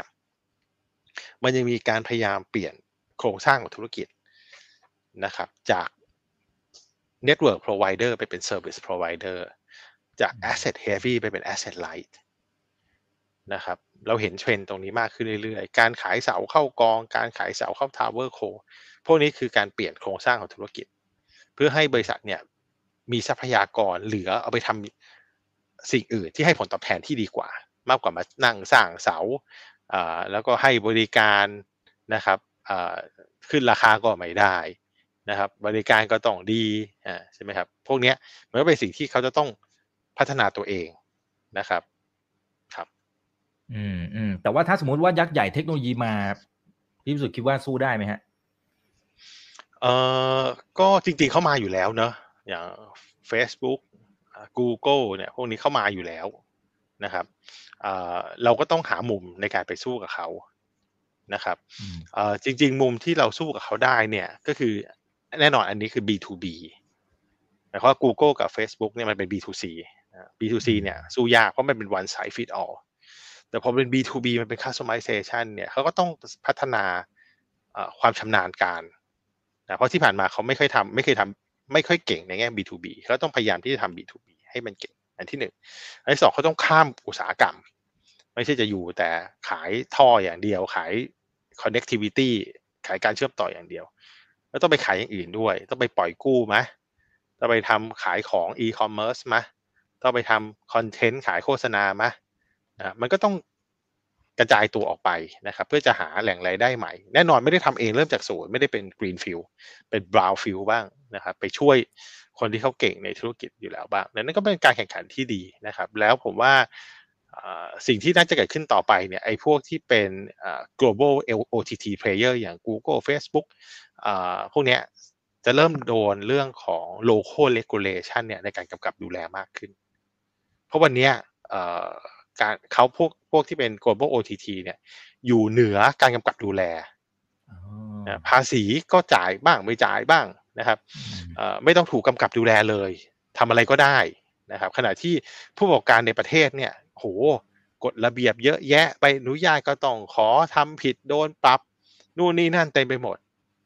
[1.44, 2.74] มันยังมีการพยายามเปลี่ยน
[3.20, 4.08] โครงสร้างของธุรกิจ
[5.26, 5.90] นะครับ จาก
[7.28, 9.40] Network Provider ไปเป็น Service Provider
[10.22, 12.12] จาก Asset Heavy ไปเป็น Asset Light
[13.54, 18.50] นะครับ เราเห็นเทรนด์ตรงนี้มากขึ้นเรื่อยๆ การขายเสาเข้ากอง การขายเสาเข้า Tower Co
[19.06, 20.86] พวกนี้คือการเปลี่ยนโครงสร้างของธุรกิจ
[21.64, 22.42] พื่อให้บริษัทเนี่ย
[23.12, 27.50] มีทรัพยากรเหลือเอาไปทำสิ่งอื่นที่ให้ผลตอบแทนที่ดีกว่า
[27.90, 29.18] มากกว่ามานั่งสร้างเสา
[30.32, 31.46] แล้วก็ให้บริการ
[32.14, 32.40] นะครับ
[33.50, 34.56] ขึ้นราคาก็ไม่ได้
[35.30, 36.64] นะครับ บริการก็ต้องดี
[37.08, 38.14] อ่าใช่ไหมครับพวกนี้
[38.50, 39.50] มันก็เป็นสิ่งที่เขาจะต้อง
[40.18, 40.88] พัฒนาตัวเอง
[41.58, 41.82] นะครับ
[42.76, 42.88] ครับ
[43.74, 46.14] อืมอืมแต่ว่าถ้าสมมติว่ายักษ์ใหญ่เทคโนโลยีมา
[47.04, 48.20] พี่สุทธิ์คิดว่าสู้ได้ไหมฮะ
[49.82, 49.94] เอ่
[50.42, 50.44] อ
[50.80, 52.14] ก็จริงๆเข้ามาอยู่แล้วเนอะ
[52.50, 52.66] อย่าง
[53.32, 53.80] Facebook
[54.34, 56.28] อ่า Google เนี่ยพวกนี้เข้ามาอยู่แล้ว
[57.04, 57.26] นะครับ
[57.82, 60.28] เอ่อเราก็ต้องหามุมในการไปสู้กับเขา
[61.34, 64.74] นะครับอืมเอ่อจริง ๆ มุมที่เราสู้กับเขาได้เนี่ยก็คือ
[65.40, 66.46] แน่นอนอันนี้คือ B2B
[67.70, 69.64] หมายความว่า Google กับ Facebook เนี่ยมันเป็น B2C
[70.12, 72.76] นะ B2C เนี่ยสู้ยากเพราะมันเป็น one size fit all
[73.50, 76.10] แต่พอเป็น B2B มันเป็น customization เนี่ยเขาก็ต้อง
[76.46, 76.86] พัฒนา
[77.74, 78.84] เอ่อความชำนาญการ
[79.72, 85.54] นะเพราะที่ผ่านมาเขาไม่ค่อยทำไม่เคยทำไม่ค่อยเก่งในแง่ B2B เขาต้องพยายามที่จะทำ B2B ให้มันเก่งอันที่หนึ่ง
[86.04, 87.56] อันที่สองเขาต้องข้ามอุตสาหกรรม
[88.36, 89.10] ไม่ใช่จะอยู่แต่
[89.50, 90.92] ขายท่ออย่างเดียว ขาย
[91.62, 92.30] connectivity
[92.88, 93.86] ขายการเชื่อมต่ออย่างเดียว
[94.50, 96.56] แล้วต้องไปขายอย่างอื่นด้วย ต้องไปปล่อยกู้ไหม
[97.40, 99.36] ต้องไปทำขายของ e-commerce ไหม
[100.02, 102.04] ต้องไปทำคอนเทนต์ขายโฆษณาไหม
[102.80, 103.34] อ่ามันก็ต้อง
[104.42, 105.12] กระจายตัวออกไป
[105.48, 109.46] นะครับเพื่อจะหาแหล่งรายได้ใหม่ แน่นอนไม่ได้ทำเองเริ่มจากศูนย์ไม่ได้เป็น green field
[109.90, 111.78] เป็น brown field บ้างนะครับไปช่วย
[112.40, 116.54] คนที่เขาเก่งในธุรกิจอยู่แล้วบ้างนั่นก็เป็นการแข่งขันที่ดีนะครับ แล้วผมว่า
[117.88, 120.10] สิ่งที่น่าจะเกิดขึ้นต่อไปเนี่ยไอ้พวกที่เป็น
[120.80, 121.14] global
[121.54, 123.48] OTT player อย่าง Google Facebook
[124.54, 124.82] พวกเนี้ย
[125.46, 129.72] จะเริ่มโดนเรื่องของ local regulation เนี่ยในการกำกับดูแลมากขึ้น
[130.68, 131.10] เพราะวันนี้
[132.40, 134.78] การเขาพวกพวกที่เป็น global OTT เนี่ย
[135.28, 136.64] อยู่เหนือการกำกับดูแล
[137.50, 137.58] อ๋อ
[138.08, 138.64] นะภาษี
[138.94, 140.26] ก็จ่ายบ้างไม่จ่ายบ้าง
[140.60, 142.92] นะครับอืมเอ่อไม่ต้องถูกกำกับดูแลเลย
[143.38, 143.98] ทำอะไรก็ได้
[144.52, 145.14] นะครับ ขณะที่
[145.58, 147.06] ผู้ประกอบการในประเทศเนี่ย โห
[147.84, 151.60] กฎระเบียบเยอะแยะไปอนุญาตก็ต้องขอทำผิดโดนปรับ
[152.18, 153.18] นู่นนี่นั่นเต็มไปหมด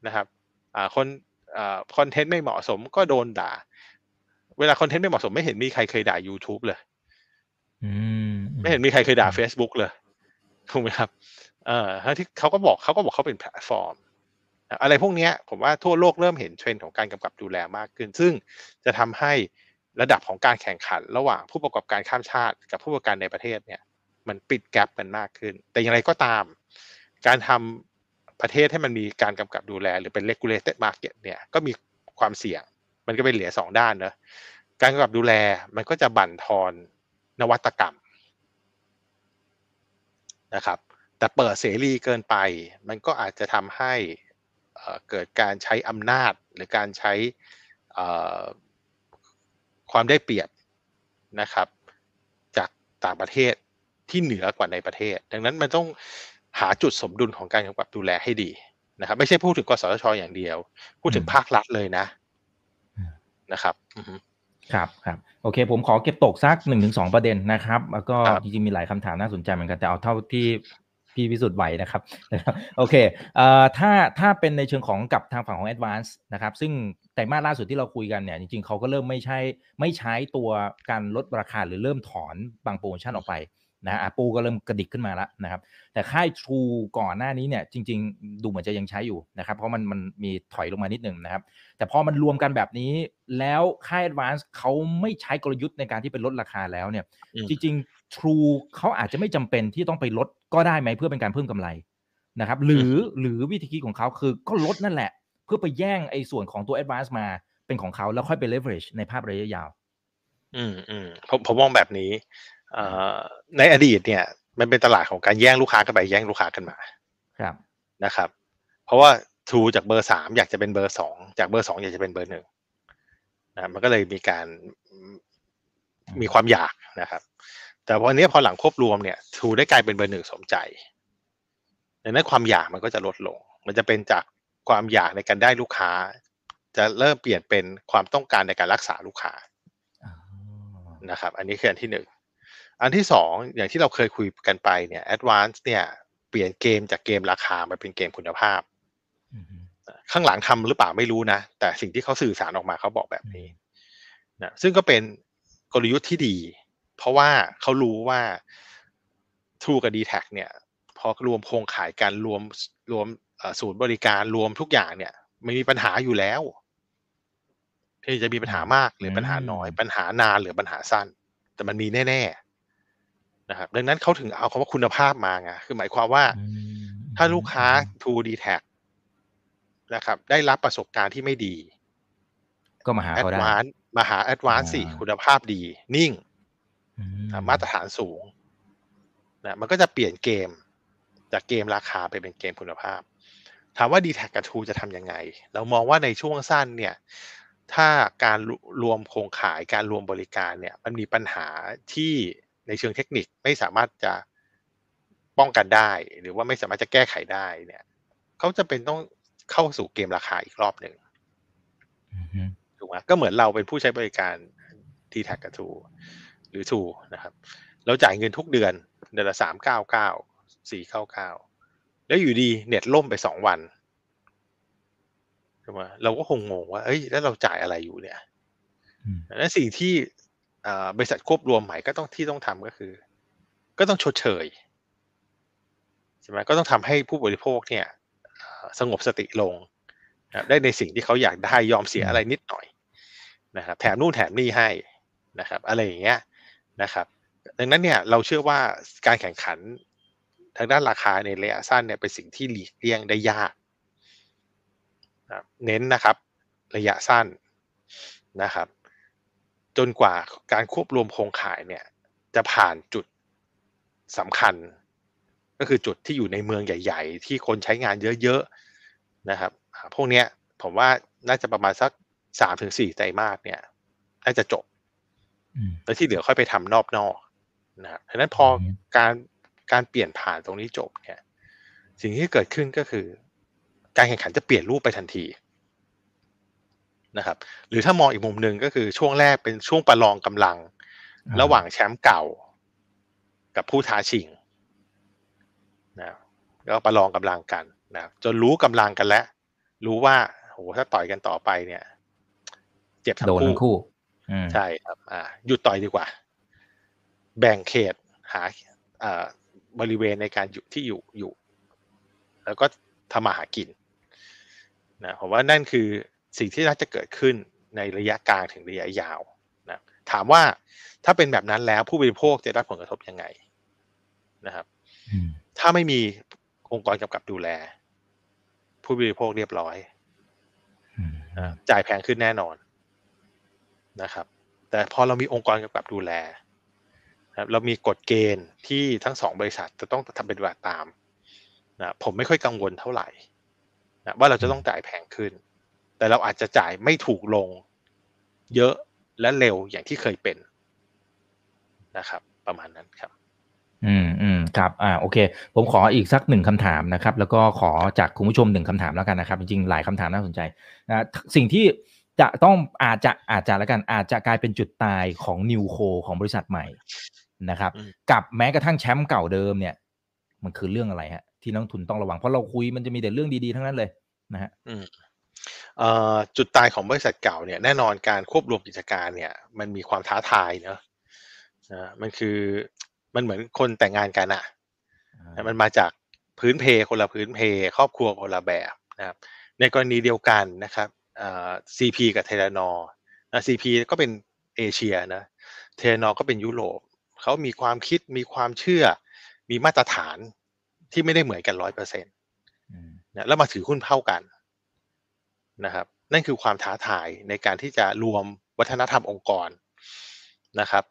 [0.06, 0.26] นะครับ
[0.76, 1.08] อ่าคน
[1.96, 3.52] คอนเทนต์ไม่เหมาะสมก็โดนด่า
[4.60, 6.95] เวลาคอนเทนต์ไม่เหมาะสมไม่เห็นมีใครเคยด่า YouTube เลยอืม
[8.60, 9.92] ไม่เห็นมีใครเคยด่า Facebook เลย
[10.72, 11.10] ถูกไหมครับ
[11.68, 13.96] เอ่อทั้งที่เขาก็บอกเขาก็บอกเขาเป็นแพลตฟอร์ม
[14.82, 18.34] อะไรพวกเนี้ยผมว่าทั่วโลกเริ่มเห็นเทรนด์ของการกำกับดูแลมากขึ้น ซึ่ง
[18.86, 19.34] จะทำให้
[20.02, 23.82] ระดับของการแข่งขันระหว่างผู้ประกอบการข้ามชาติ กับผู้ประกอบการในประเทศเนี่ย
[24.28, 26.44] มันปิดแกลบกันมากขึ้น แต่อย่างไรก็ตาม
[27.28, 31.72] การทำประเทศให้มันมีการกำกับดูแล หรือเป็น regulated market เนี่ยก็มี
[32.20, 32.62] ความเสี่ยง
[33.08, 34.14] มันก็เป็นเหลือสองด้านเนอะ
[34.82, 35.34] การกำกับดูแล
[35.76, 36.74] มันก็จะบั่นทอน
[37.42, 37.96] นวัตกรรม
[40.56, 40.80] นะครับ
[41.18, 42.36] แต่เปิดเสรีเกินไป
[42.88, 43.94] มันก็อาจจะทำให้
[44.76, 47.14] เอ่อเกิดการใช้อำนาจหรือการใช้
[47.94, 48.08] เอ่
[48.40, 48.42] อ
[49.92, 50.50] ความได้เปรียบ
[51.42, 51.68] นะครับ
[52.58, 52.70] จาก
[53.06, 53.54] ต่างประเทศ
[54.10, 55.88] ที่เหนือกว่าในประเทศ ดังนั้นมันต้อง
[56.60, 58.50] หาจุดสมดุลของการกำกับดูแลให้ดี
[59.02, 60.58] นะครับ ไม่ใช่พูดถึงกสทชอย่างเดียว
[61.02, 62.06] พูดถึงภาครัฐเลยนะ
[63.54, 64.16] นะครับอือฮึ
[64.74, 70.48] ครับครับโอเค ผมขอเก็บตกสักหนึ่งถึงสองประเด็นนะครับ แล้วก็ครับจริงๆมีหลายคำถามน่าสนใจเหมือนกันแต่เอาเท่าที่
[71.16, 72.02] พี่พิสุทธิ์ไหวนะครับ
[72.34, 72.96] นะครับโอเค
[73.36, 76.72] เอ่อถ้าถ้าเป็นในเชิงของกับทางฝั่งของ Advance นะครับ ซึ่ง
[77.14, 79.40] ไตรมาสล่าสุดที่เราคุยกันเนี่ยจริงๆเขาก็เริ่มไม่ใช่
[79.80, 80.50] ไม่ใช้ตัว
[80.90, 83.34] การลดราคาหรือเริ่มถอนบางโปรโมชั่นออกไป
[83.88, 85.62] นะฮะปูก็เริ่มกระดิกขึ้นมาแล้วนะครับ
[85.94, 91.42] แต่ค่าย True ก่อนหน้านี้เนี่ยจริง ๆ ดูเหมือนจะยังใช้อยู่นะครับ เพราะมันมันมีถอยลงมานิดนึงนะครับ
[91.78, 92.92] แต่พอมันรวมกันแบบนี้
[93.40, 94.72] แล้วค่าย Advance เขา
[95.02, 101.68] ไม่ใช้กลยุทธ์ในการที่ไปลดราคาแล้วเนี่ยอืมจริง ๆ True เขาอาจจะไม่จำเป็นที่ต้องไปลดก็ได้ไหมเพื่อเป็นการเพิ่มกำไร
[102.42, 105.12] นะครับ หรือหรือวิธีคิดของเขาคือก็ลดนั่นแหละ
[105.46, 107.28] เพื่อไปแย่งไอ้ส่วนของตัว Advance มา
[107.68, 109.70] เป็นของเขาแล้วค่อยไป leverage ในภาพระยะยาว
[110.56, 112.55] อืมอืมผมผมมองแบบนี้เอ่อ
[113.58, 114.24] ในอดีตเนี่ย
[114.60, 116.78] มันเป็นตลาดของการแย่งลูกค้ากันไปแย่งลูกค้ากันมา
[117.40, 117.56] ครับ
[118.06, 118.30] นะครับ
[118.86, 119.10] เพราะว่า
[119.50, 122.46] ทูจากเบอร์สามอยากจะเป็นเบอร์สองจากเบอร์สองอยากจะเป็นเบอร์หนึ่ง
[123.56, 124.46] นะมันก็เลยมีการ
[126.22, 127.22] มีความอยากนะครับ
[127.86, 130.56] แต่วันนี้พอหลังควบรวมเนี่ยทูได้กลายเป็นเบอร์หนึ่งสมใจ
[132.04, 134.24] ดังนั้นความอยากมันก็จะลดลง มันจะเป็นจาก
[134.70, 135.92] ความอยากในการได้ลูกค้า
[136.78, 139.34] จะเริ่มเปลี่ยนเป็นความต้องการในการรักษาลูกค้า
[140.04, 140.12] อ๋อ
[141.12, 142.06] นะครับ อันนี้คืออันที่หนึ่ง
[142.82, 145.84] อันที่สองอย่างที่เราเคยคุยกันไปเนี่ย Advance เนี่ย
[146.30, 148.62] เปลี่ยนเกมจากเกมราคามาเป็นเกมคุณภาพ
[149.34, 149.46] อืม
[150.12, 153.48] ข้างหลังทำหรือเปล่าไม่รู้นะ แต่สิ่งที่เขาสื่อสารออกมาเขาบอกแบบนี้
[154.44, 155.02] นะซึ่งก็เป็น
[155.74, 156.36] กลยุทธ์ที่ดี
[156.98, 157.30] เพราะว่า
[157.62, 158.22] เขารู้ว่า
[159.64, 160.50] True กับ d t แทเนี่ย
[160.98, 162.42] พอรวมโครงข่ายการรวม
[162.92, 163.08] รวม
[163.38, 166.42] เอ่อศูนย์บริการรวมทุกอย่างเนี่ยไม่มีปัญหาอยู่แล้ว
[168.00, 171.08] เพียงจะมีปัญหามากหรือปัญหาน้อย ปัญหานานหรือปัญหาสั้น
[171.56, 172.45] แต่มันมีแน่ๆ
[173.50, 176.46] นะครับดังนั้นเขาถึงเอาคำว่าคุณภาพมาไงคือหมายความว่าอื
[176.82, 176.86] ม
[177.18, 177.66] ถ้าลูกค้า
[178.02, 178.62] True d t a c
[179.96, 181.56] นะครับ ได้รับประสบการณ์ที่ไม่ดี
[182.86, 185.62] ก็มาหาเขาได้ Advance มาหา Advance สิอ่าคุณภาพดี
[185.96, 186.12] นิ่ง
[187.00, 188.22] อือ่ามาตรฐานสูง
[189.46, 190.50] นะมันก็จะเปลี่ยนเกม
[191.34, 193.02] จากเกมราคาไปเป็นเกมคุณภาพ
[193.78, 195.14] ถามว่า d t แทกับ True จะทำยังไง
[195.54, 196.96] เรามองว่าในช่วงสั้นเนี่ย
[197.74, 197.88] ถ้า
[198.24, 198.40] การ
[198.82, 201.48] รวมโครงข่ายการรวมบริการเนี่ย มันมีปัญหา
[201.94, 202.14] ที่
[202.68, 204.14] ในเชิงเทคนิคไม่สามารถจะ
[205.40, 205.92] ป้องกันได้
[206.22, 207.84] หรือว่าไม่สามารถจะแก้ไขได้เนี่ย
[208.40, 209.00] เขาจะเป็นต้อง
[209.52, 210.96] เข้าสู่เกมราคาอีกรอบหนึ่ง
[212.14, 212.50] อืม
[212.80, 214.36] ถูกไหมก็เหมือนเราเป็นผู้ใช้บริการ
[215.12, 215.68] ทีแท็กกับทู
[216.50, 216.82] หรือทู
[217.14, 217.34] นะครับ
[217.86, 218.74] เราจ่ายเงินทุกเดือน
[219.14, 220.10] เดือนละสามเก้าเก้า
[220.72, 221.30] สี่เก้าเก้า
[222.08, 223.60] แล้วอยู่ดีเน็ตล่มไปสองวัน
[225.64, 228.20] ถูกไหมเราก็คงงงว่าเอ้ยแล้วเราจ่ายอะไรอยู่เนี่ย
[229.06, 230.25] อืมดังนั้นสิ่งที่อ่า
[230.98, 232.92] บริษัทควบรวมใหม่ก็ต้องที่ต้องทำก็คือ
[233.80, 234.46] ก็ต้องชดเชย
[236.22, 237.86] ใช่ไหมก็ต้องทำให้ผู้บริโภคเนี่ย
[238.38, 239.54] เอ่อสงบสติลง
[240.30, 242.66] นะครับได้ในสิ่งที่เขาอยากได้ยอมเสียอะไรนิดหน่อย
[243.58, 244.70] นะครับแถมนู่นแถมนี่ให้
[245.40, 246.20] นะครับ อะไรอย่างเงี้ย
[246.82, 247.06] นะครับ
[247.58, 248.60] ดังนั้นเนี่ยเราเชื่อว่า
[249.08, 249.58] การแข่งขัน
[250.58, 253.52] ทางด้านราคาในระยะสั้นเนี่ยเป็นสิ่งที่หลีกเลี่ยงได้ยาก
[255.28, 256.16] นะครับเน้นนะครับ
[256.76, 257.28] ระยะสั้น
[258.44, 258.68] นะครับ
[259.78, 260.16] จนกว่า
[260.54, 261.84] การควบรวมโครงข่ายเนี่ย
[262.36, 263.06] จะผ่านจุด
[264.18, 264.56] สำคัญ
[265.60, 270.26] ก็คือจุดที่อยู่ในเมืองใหญ่ ๆ ที่คนใช้งานเยอะๆนะครับอ่าพวกเนี้ย
[270.62, 270.90] ผมว่า
[271.28, 271.92] น่าจะประมาณสัก
[272.42, 273.62] สามถึงสี่ไตรมาสเนี่ย
[274.26, 274.64] น่าจะจบ
[275.56, 277.16] อืมแล้วที่เหลือค่อยไปทำนอบนอก
[277.84, 279.14] นะครับดังนั้นพออืมการ
[279.72, 281.20] การเปลี่ยนผ่านตรงนี้จบเนี่ย
[282.02, 283.06] สิ่งที่เกิดขึ้นก็คือ
[283.98, 285.26] การแข่งขันจะเปลี่ยนรูปไปทันที
[287.18, 287.38] นะครับ
[287.70, 290.58] หรือถ้ามองอีกมุมหนึ่งก็คือช่วงแรกเป็นช่วงประลองกำลัง
[291.42, 292.22] ระหว่างแชมป์เก่า
[293.56, 294.28] กับผู้ท้าชิง
[296.02, 296.16] นะ
[296.64, 299.26] แล้วประลองกำลังกันนะจนรู้กำลังกันแล้ว
[299.86, 300.16] รู้ว่า
[300.52, 301.84] โหถ้าต่อยกันต่อไปเนี่ย
[303.04, 303.76] เจ็บทั้โดงนคู่ทั้งคู่
[304.32, 306.06] อืมใช่ครับ อ่าหยุดต่อยดีกว่า
[307.40, 307.96] แบ่งเขต
[308.34, 308.42] หา
[309.04, 309.26] อ่า
[309.80, 311.32] บริเวณในการอยู่ที่อยู่อยู่
[312.46, 312.66] แล้วก็
[313.14, 313.70] ทำมาหากิน
[315.06, 315.88] นะผมว่านั่นคือ
[316.38, 317.36] สิ่งที่น่าจะเกิดขึ้น
[317.76, 319.20] ในระยะกลางถึงระยะยาว
[319.70, 319.80] นะ
[320.12, 320.44] ถามว่า
[321.06, 323.26] ถ้าเป็นแบบนั้นแล้วผู้บริโภคจะได้ผลกระทบยังไง
[324.46, 324.66] นะครับ
[325.12, 325.28] อืม
[325.60, 326.00] ถ้าไม่มี
[326.74, 327.50] องค์กรกำกับดูแล
[328.84, 329.76] ผู้บริโภคเรียบร้อย
[330.98, 332.56] อืมนะจ่ายแพงขึ้นแน่นอน
[334.02, 334.26] นะครับ
[334.70, 336.12] แต่พอเรามีองค์กรกำกับดูแล
[337.32, 340.86] นะครับเรามีกฎเกณฑ์ที่ทั้งสองบริษัทจะต้องทำเป็นปฏิบัติตาม
[341.80, 343.08] นะผมไม่ค่อยกังวลเท่าไหร่
[344.06, 345.32] นะว่าเราจะต้องจ่ายแพงขึ้น
[345.98, 347.48] แต่เราอาจจะจ่ายไม่ถูกลง
[348.56, 348.74] เยอะ
[349.22, 350.38] และเร็วอย่างที่เคยเป็น
[351.98, 353.12] นะครับ ประมาณนั้นครับ
[353.86, 355.18] อืมอืมครับ อ่า โอเค
[355.56, 360.40] ผมขออีกสักหนึ่งคำถามนะครับ แล้วก็ขอจากคุณผู้ชมหนึ่งคำถามแล้วกันนะครับ จริงๆ หลายคำถามน่าสนใจ
[360.88, 361.66] นะสิ่งที่
[362.22, 366.66] จะต้องอาจจะอาจจะแล้วกัน อาจจะกลายเป็นจุดตายของนิวโคของบริษัทใหม่
[367.50, 369.76] นะครับอืมกับแม้กระทั่งแชมป์เก่าเดิมเนี่ย
[370.44, 373.90] มันคือเรื่องอะไรฮะ ที่นักลงทุนต้องระวังเพราะเราคุยมันจะมีแต่เรื่องดีๆทั้งนั้นเลย
[374.34, 375.05] นะฮะอืมเอ่อ
[376.38, 380.80] จุดตายของบริษัทเก่าเนี่ยแน่นอนการควบรวมกิจการเนี่ย มันมีความท้าทายเนอะ
[381.74, 382.38] นะมันคือ
[383.16, 384.44] มันเหมือนคนแต่งงานกันอะ
[385.36, 385.92] นะมันมาจาก
[386.40, 387.40] พื้นเพคนละพื้นเพ
[387.78, 389.18] ครอบครัวคนละแบบนะครับ
[389.60, 392.88] ในกรณีเดียวกันนะครับเอ่อ CP กับเทเลนอร์
[393.32, 394.10] นะ CP ก็เป็น
[394.58, 395.24] เอเชียนะ
[395.78, 396.80] เทเลนอร์ก็เป็นยุโรป
[397.22, 398.84] เขามีความคิดมีความเชื่อ
[399.50, 400.18] มีมาตรฐาน
[400.92, 402.14] ที่ไม่ได้เหมือนกันร้อยเปอร์เซ็นต์
[402.72, 404.22] อืมนะแล้วมาถือหุ้นเท่ากัน
[405.66, 408.26] นะครับนั่นคือความท้าทายในการที่จะรวม
[408.60, 409.50] วัฒนธรรมองค์กร
[410.60, 410.84] นะครับ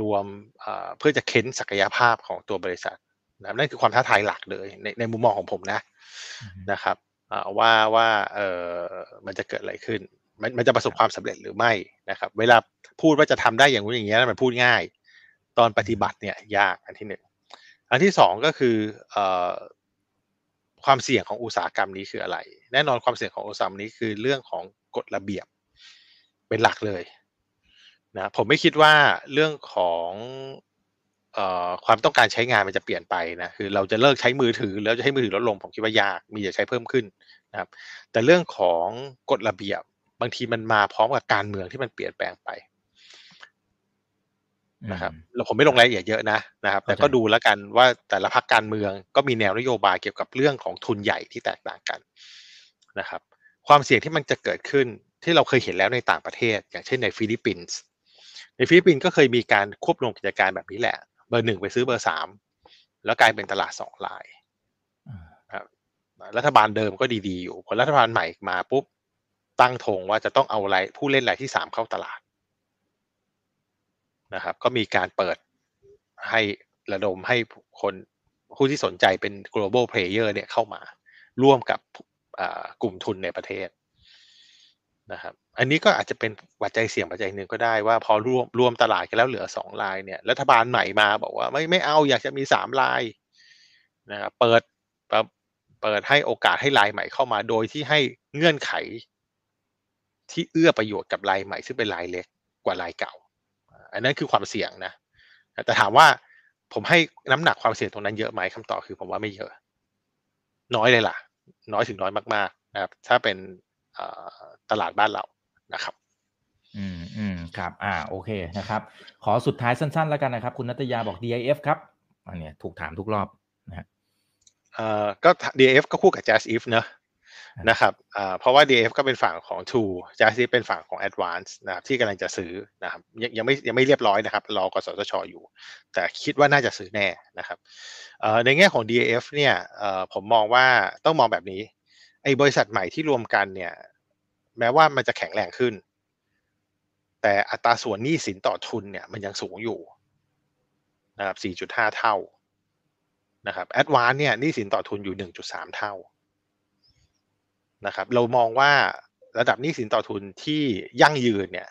[0.00, 0.24] รวม
[0.60, 2.98] เอ่อเพื่อจะเค้นศักยภาพของตัวบริษัท
[3.40, 5.80] นะครับนั่นคือความท้าทายหลักเลยในในมุมมองของผมนะ
[6.72, 6.96] นะครับ
[7.32, 8.68] อ่าว่าว่าเออ
[9.26, 10.00] มันจะเกิดอะไรขึ้น
[10.42, 11.72] มันมันจะประสบความสำเร็จหรือไม่
[12.10, 12.56] นะครับ เวลา
[13.02, 14.82] พูดว่าจะทำได้อย่างนู้นอย่างเงี้ยมันพูดง่าย
[15.58, 17.22] ตอนปฏิบัติเนี่ยยากอันที่หนึ่ง
[17.90, 18.76] อันที่สองก็คือ
[19.10, 19.52] เอ่อ
[20.86, 22.38] ความเสี่ยงของอุตสาหกรรมนี้คืออะไร
[22.72, 24.64] แน่นอนความเสี่ยงของอุตสาหกรรมนี้คือเรื่องของ
[24.96, 25.46] กฎระเบียบ
[26.48, 27.02] เป็นหลักเลย
[28.16, 28.94] นะผมไม่คิดว่า
[29.32, 30.10] เรื่องของ
[31.38, 37.04] ออความต้องการใช้งานมันจะเปลี่ยนไปนะคือเราจะเลิกใช้มือถือแล้วจะให้มือถือลดลงผมคิดว่ายากมีจะใช้เพิ่มขึ้น
[37.52, 37.68] นะครับ
[38.12, 38.86] แต่เรื่องของ
[39.30, 39.82] กฎระเบียบ
[40.20, 42.48] บางทีมันมาพร้อมกับการเมืองที่มันเปลี่ยนแปลงไป
[44.90, 52.00] นะครับเราผมไม่ลงรายละเอียดเยอะนะนะครับ แต่ก็เข้าใจดูแล้วกันว่าแต่ละพรรคการเมืองก็มีแนวนโยบายเกี่ยวกับเรื่องของทุนใหญ่ที่แตกต่างกัน
[52.98, 53.20] นะครับ
[53.68, 54.86] ความเสี่ยงที่มันจะเกิดขึ้น
[55.24, 57.76] ที่เราเคยเห็นแล้วในต่างประเทศ อย่างเช่นในฟิลิปปินส์
[58.56, 60.96] ในฟิลิปปินส์ก็เคยมีการควบรวมกิจการแบบนี้แหละ
[61.28, 62.26] เบอร์หนึ่งไปซื้อเบอร์สาม
[63.04, 64.24] แล้วกลายเป็นตลาดสองราย
[65.50, 65.64] อ่า
[66.36, 68.84] รัฐบาลเดิมก็ดีๆอยู่พอรัฐบาลใหม่มาปุ๊บ
[69.60, 72.18] ตั้งธงว่าจะต้องเอาอะไรผู้เล่นรายที่สามเข้าตลาด
[74.34, 75.36] นะครับ ก็มีการเปิด
[76.30, 76.40] ให้
[76.92, 77.36] ระดมให้
[77.80, 77.94] คน
[78.56, 80.80] ผู้ที่สนใจเป็น global player เนี่ยเข้ามา
[81.42, 81.80] ร่วมกับ
[82.82, 83.68] กลุ่มทุนในประเทศ
[85.12, 86.30] นะครับ อันนี้ก็อาจจะเป็น
[86.62, 93.02] ปัจจัยเสี่ยงปัจจัยหนึ่งก็ได้ว่าพอรวมรวมตลาดกันแล้วเหลือสองลายเนี่ยรัฐบาลใหม่มาบอกว่าไม่ไม่เอาอยากจะมีสามลาย
[94.12, 94.62] นะครับเปิด
[95.82, 97.98] เปิดให้โอกาสให้ลายใหม่เข้ามาโดยที่ให้
[98.36, 98.72] เงื่อนไข
[100.30, 102.26] ที่เอื้อประโยชน์กับลายใหม่ซึ่งเป็นลายเล็ก
[102.64, 103.14] กว่าลายเก่า
[103.92, 104.92] อันนั้นคือความเสี่ยงนะ
[105.66, 106.06] แต่ถามว่า
[106.72, 106.98] ผมให้
[107.32, 109.50] น้ำหนักความเสี่ยงตรงนั้นเยอะไหมคำตอบคือผมว่าไม่เยอะ
[110.76, 111.16] น้อยเลยล่ะ
[111.72, 113.36] น้อยถึงน้อยมากๆนะครับ ถ้าเป็น
[113.94, 115.24] เอ่อตลาดบ้านเรา
[115.74, 115.94] นะครับ
[116.76, 118.80] อืมอืมครับ อ่า โอเคนะครับ
[119.24, 121.78] ขอสุดท้ายสั้นๆ แล้วกันนะครับ คุณนัตยาบอก DIF ครับ
[122.28, 123.28] อันเนี้ยถูกถามทุกรอบ
[123.68, 123.86] นะฮะ
[124.74, 127.01] เอ่อก็ DF ก็คู่กับ Jazz If เนอะครับ
[127.70, 127.92] นะครับ
[128.38, 132.52] เพราะว่า DF ก็เป็นฝั่งของ True Jazz เป็นฝั่งของ Advance นะครับที่กำลังจะซื้อ
[132.84, 135.42] นะครับยังยังไม่ยังไม่เรียบร้อยนะครับ รอกสทชอยู่
[135.94, 137.06] แต่คิดว่าน่าจะซื้อแน่
[137.38, 137.58] นะครับ
[138.44, 139.54] ในแง่ของ DAF เนี่ย
[140.12, 140.66] ผมมองว่า
[141.04, 141.60] ต้องมองแบบนี้
[142.22, 143.72] ไอ้บริษัทใหม่ที่รวมกันเนี่ย
[144.58, 145.74] แม้ว่ามันจะแข็งแรงขึ้น
[147.22, 149.80] แต่อัตราส่วนหนี้สินต่อทุนเนี่ย มันยังสูงอยู่
[151.18, 151.36] นะครับ
[151.68, 152.14] 4.5 เท่า
[153.48, 155.94] นะครับแอดวานเนี่ยหนี้สินต่อทุนอยู่ 1.3 เท่า
[157.86, 158.72] นะครับ เรามองว่า
[159.38, 160.62] ระดับหนี้สินต่อทุนที่
[161.02, 161.70] ยั่งยืนเนี่ย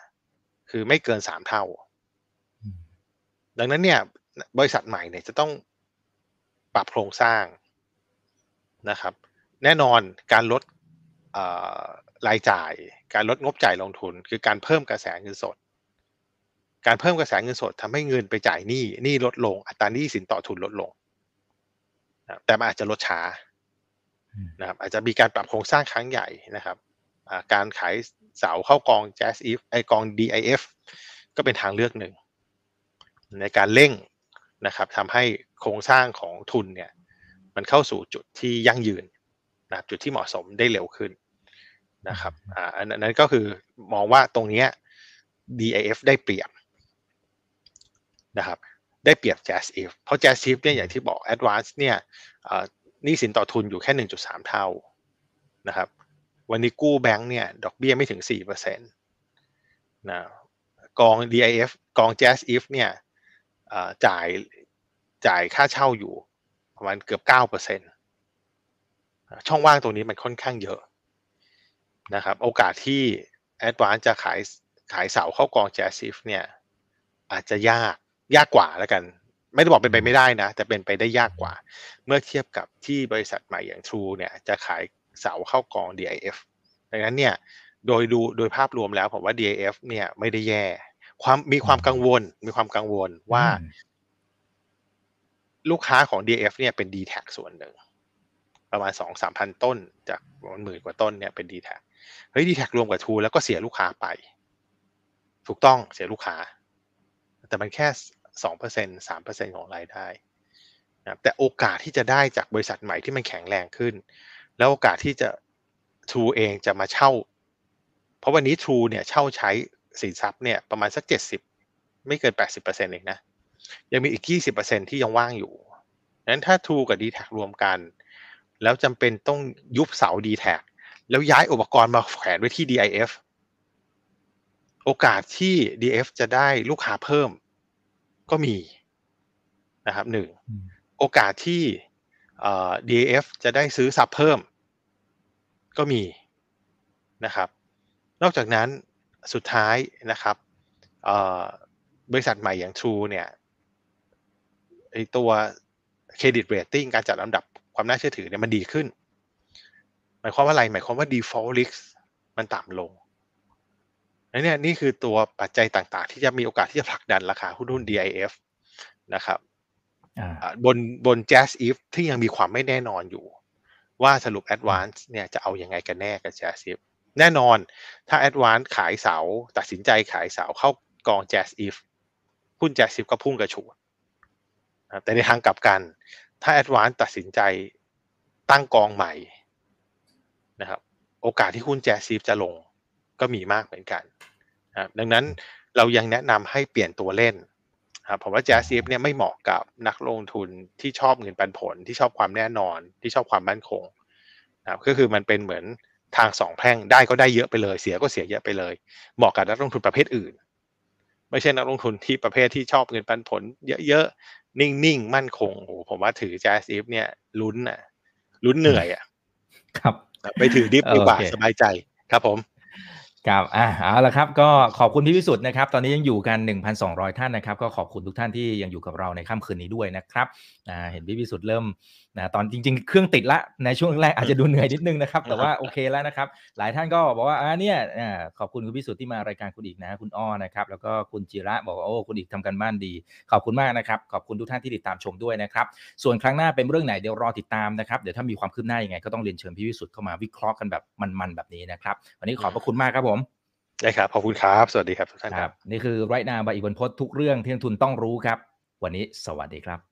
[0.70, 1.64] คือไม่เกิน3เท่า
[2.62, 2.78] อืม
[3.58, 4.00] ดังนั้นเนี่ย
[4.58, 5.50] บริษัทใหม่เนี่ยจะต้อง
[6.74, 7.44] ปรับโครงสร้าง
[8.90, 9.14] นะครับ
[9.64, 10.00] แน่นอน
[10.32, 10.62] การลด
[11.32, 11.44] เอ่
[11.80, 11.82] อ
[12.28, 12.72] รายจ่าย
[13.14, 15.56] การลดงบจ่ายลงทุน คือการเพิ่มกระแสเงินสด
[16.86, 20.90] การเพิ่มกระแสเงินสดทำให้เงินไปจ่ายหนี้หนี้ลดลง อัตราหนี้สินต่อทุนลดลง
[22.26, 23.51] นะครับแต่มันอาจจะลดช้าอืม
[24.60, 26.76] นะครับอาจจะมีการปรับโครงสร้างครั้งใหญ่นะครับ
[27.30, 27.94] อ่าการขาย
[28.38, 30.62] เสาเข้ากอง Jazz If ไอกอง DIF
[31.36, 32.14] ก็เป็นทางเลือกหนึ่ง
[33.40, 33.92] ในการเร่ง
[34.66, 35.24] นะครับทำให้
[35.60, 36.90] โครงสร้างของทุนเนี่ย
[37.56, 39.04] มันเข้าสู่จุดที่ยั่งยืน
[39.70, 41.10] นะครับจุดที่เหมาะสมได้เร็วขึ้น
[42.08, 43.46] นะครับอ่าอันอันนั้นก็คือ
[43.92, 44.68] มองว่าตรงเนี้ย
[45.58, 46.50] DIF ได้เปรียบ
[48.38, 48.58] นะครับ
[49.04, 51.96] ได้เปรียบ Jazz If เพราะ Jazz If เนี่ยอย่างที่บอก Advance เนี่ย
[52.48, 53.92] อ่าห นี้สินต่อทุนอยู่แค่
[54.22, 54.66] 1.3 เท่า
[55.68, 55.88] นะครับ
[56.50, 60.20] วันนี้กู้แบงก์เนี่ยดอกเบี้ยไม่ถึง4%นะ
[61.00, 62.90] กอง DIF กอง Jazz If เนี่ย
[64.06, 64.26] จ่าย
[65.26, 66.14] จ่ายค่าเช่าอยู่
[66.76, 67.22] ประมาณเกือบ
[68.10, 70.80] 9%ช่องว่างตรงนี้มันค่อนข้างเยอะ
[72.14, 73.02] นะครับ โอกาสที่
[73.68, 74.38] Advance จะขาย
[74.92, 76.44] ขายเสาเข้ากอง Jazz If เนี่ย
[77.32, 77.94] อาจจะยาก
[78.36, 79.02] ยากกว่าแล้วกัน
[79.54, 81.52] ไม่ได้บอกเป็นไปไม่ได้นะ แต่เป็นไปได้ยากกว่า
[82.06, 84.82] เมื่อเทียบกับที่บริษัทใหม่อย่าง True เนี่ยจะขาย
[85.20, 86.36] เสาเข้ากอง DIF
[86.90, 87.34] ดังนั้นเนี่ย
[87.86, 90.64] โดยดูโดยภาพรวมแล้วผมว่า DIF เนี่ยไม่ได้แย่
[91.22, 93.90] ความมีความกังวล มีความกังวลว่าอืม
[95.70, 97.72] ลูกค้าของ DF เนี่ยเป็น d t แทส่วนหนึ่ง
[98.72, 99.78] ประมาณสองสามพันต้น
[100.08, 101.68] จากประมาณหมื่นกว่าต้นเนี่ยเป็น d t แท
[102.32, 104.06] เฮ้ย d t แทรวมกับ True แล้วก็เสียลูกค้าไป
[105.46, 106.36] ถูกต้องเสียลูกค้า
[107.48, 107.86] แต่มันแค่
[108.42, 110.06] สองเปอร์เซ็นสามเปอร์เซ็นของรายได้
[111.04, 113.94] นะแต่โอกาสที่จะได้จากบริษัทใหม่ที่มันแข็งแรงขึ้น
[114.58, 115.28] แล้วโอกาสที่จะ
[116.10, 117.10] True เองจะมาเช่า
[118.18, 119.50] เพราะวันนี้ True เนี่ยเช่าใช้
[120.00, 121.40] สินทรัพย์เนี่ยประมาณสักเจ็ดสิบ
[122.06, 123.18] ไม่เกินแปดสิบเปอร์เซ็นเองนะ
[123.92, 124.24] ยังมีอีก
[124.56, 125.52] 20%ที่ยังว่างอยู่
[126.22, 127.78] ดังนั้นถ้า True กับ d t แทรวมกัน
[128.62, 129.40] แล้วจำเป็นต้อง
[129.76, 130.44] ยุบเสา d t แท
[131.10, 133.10] แล้วย้ายอุปกรณ์มาแขวนไว้ที่ DIF
[134.84, 137.30] โอกาสที่ DF จะได้ลูกค้าเพิ่ม
[138.30, 138.56] ก็มี
[139.86, 140.62] นะครับหนึ่งอืม
[140.98, 141.62] โอกาสที่
[142.40, 144.38] เอ่อ DF จะได้ซื้อซับเพิ่ม
[145.78, 146.02] ก็มี
[147.24, 147.48] นะครับ
[148.22, 148.68] นอกจากนั้น
[149.32, 149.76] สุดท้าย
[150.10, 150.36] นะครับ
[151.04, 151.42] เอ่อ
[152.12, 153.26] บริษัทใหม่อย่าง True เนี่ย
[154.92, 155.28] ไอตัว
[156.18, 157.44] เครดิตเรตติ้งการจัดลำดับ
[157.74, 158.86] ความน่าเชื่อถือเนี่ยมันดีขึ้น
[160.20, 161.76] หมายความว่าอะไร หมายความว่า default risk
[162.36, 162.90] มันต่ำลง
[164.32, 168.32] และเนี่ยนี่คือตัวปัจจัยต่างๆ ที่จะมีโอกาสที่จะผลักดันราคาหุ้นหุ้น DIF
[169.14, 169.38] นะครับ
[170.18, 170.76] อ่าอ่าบน
[171.06, 173.26] บน Jazz If ที่ยังมีความไม่แน่นอนอยู่
[174.02, 176.78] ว่าสรุป Advance เนี่ยจะเอายังไงกันแน่กับ Jazz If
[177.18, 177.58] แน่นอน
[178.08, 179.18] ถ้า Advance ขายเสา
[179.56, 180.70] ตัดสินใจขายเสาเข้า
[181.08, 181.74] กอง Jazz If
[182.60, 183.74] หุ้น Jazz If ก็พุ่งกระฉูด
[184.86, 185.80] นะครับแต่ในทางกลับกัน
[186.42, 187.40] ถ้า Advance ตัดสินใจ
[188.50, 189.12] ตั้งกองใหม่
[190.60, 190.80] นะครับ
[191.22, 192.54] โอกาสที่หุ้น Jazz If จะลง
[193.22, 194.02] ก็มีมากเหมือนกัน
[194.72, 195.24] นะครับดังนั้น
[195.76, 197.34] เรายังแนะนำให้เปลี่ยนตัวเล่น
[198.08, 200.48] ครับผมว่า Jazz If เนี่ยไม่เหมาะกับนักลงทุน
[200.80, 203.84] ที่ชอบเงินปันผลที่ชอบความแน่นอนที่ชอบความมั่นคง
[204.64, 205.64] นะครับก็คือมันเป็นเหมือน
[206.16, 208.74] ทางสองแพร่งได้ก็ได้เยอะไปเลย เสียก็เสียเยอะไปเลย
[209.16, 210.32] เหมาะกับนักลงทุนประเภทอื่น
[211.30, 213.42] ไม่ใช่นักลงทุนที่ประเภทที่ชอบเงินปันผล
[213.88, 217.06] เยอะๆนิ่งๆมั่นคงโอ้โหผมว่าถือ Jazz If เนี่ย
[217.40, 217.80] ลุ้นอะ
[218.44, 219.02] ลุ้นเหนื่อยอะ
[219.78, 219.94] ครับ
[220.38, 221.64] ไปถือดิฟดีกว่าโอเคสบายใจ
[222.10, 222.38] ครับผม
[223.28, 224.48] ครับอ่าเอาละครับ ก็
[224.78, 230.26] ขอบคุณพี่วิสุทธ์นะครับ ตอนนี้ยังอยู่กัน 1,200 ท่านนะครับ ก็ขอบคุณทุกท่านที่ยังอยู่กับเราในค่ำคืนนี้ด้วยนะครับ
[230.68, 231.64] อ่าเห็นพี่วิสุทธ์เริ่ม
[232.16, 242.92] นะตอนจริง ๆ เครื่องติดละในช่วงแรกอาจจะดูเหนื่อยนิดนึงนะครับ แต่ว่าโอเคแล้วนะครับ หลายท่านก็บอกว่าอ่าเนี่ยอ่าขอบคุณคุณพิสุทธิ์ที่มารายการคุณอีกนะ คุณอ้อนะครับ แล้วก็คุณจิระบอกว่าโอ้คุณอีกทำกันบ้านดี
[243.30, 245.66] ขอบคุณมากนะครับ ขอบคุณทุกท่านที่ติดตามชมด้วยนะครับ
[246.02, 250.82] ส่วนครั้งหน้าเป็นเรื่องไหนเดี๋ยวรอติดตามนะครับ เดี๋ยวถ้ามีความคืบหน้ายังไงก็ต้องเรียนเชิญพี่วิสุทธิ์เข้ามาวิเคราะห์กันแบบ
[251.20, 253.18] มันๆแบบนี้นะครับ วันนี้ขอบพระคุณมากครับผม
[253.82, 258.38] ได้ครับ ขอบคุณครับ สวัสดีครับทุกท่านคครัรับบนี่คือไรนาบายอีกบนพจน์ทุกเรื่องที่นักทุนต้องรู้ครับ
[258.82, 259.91] วันนี้สวัสดีครับ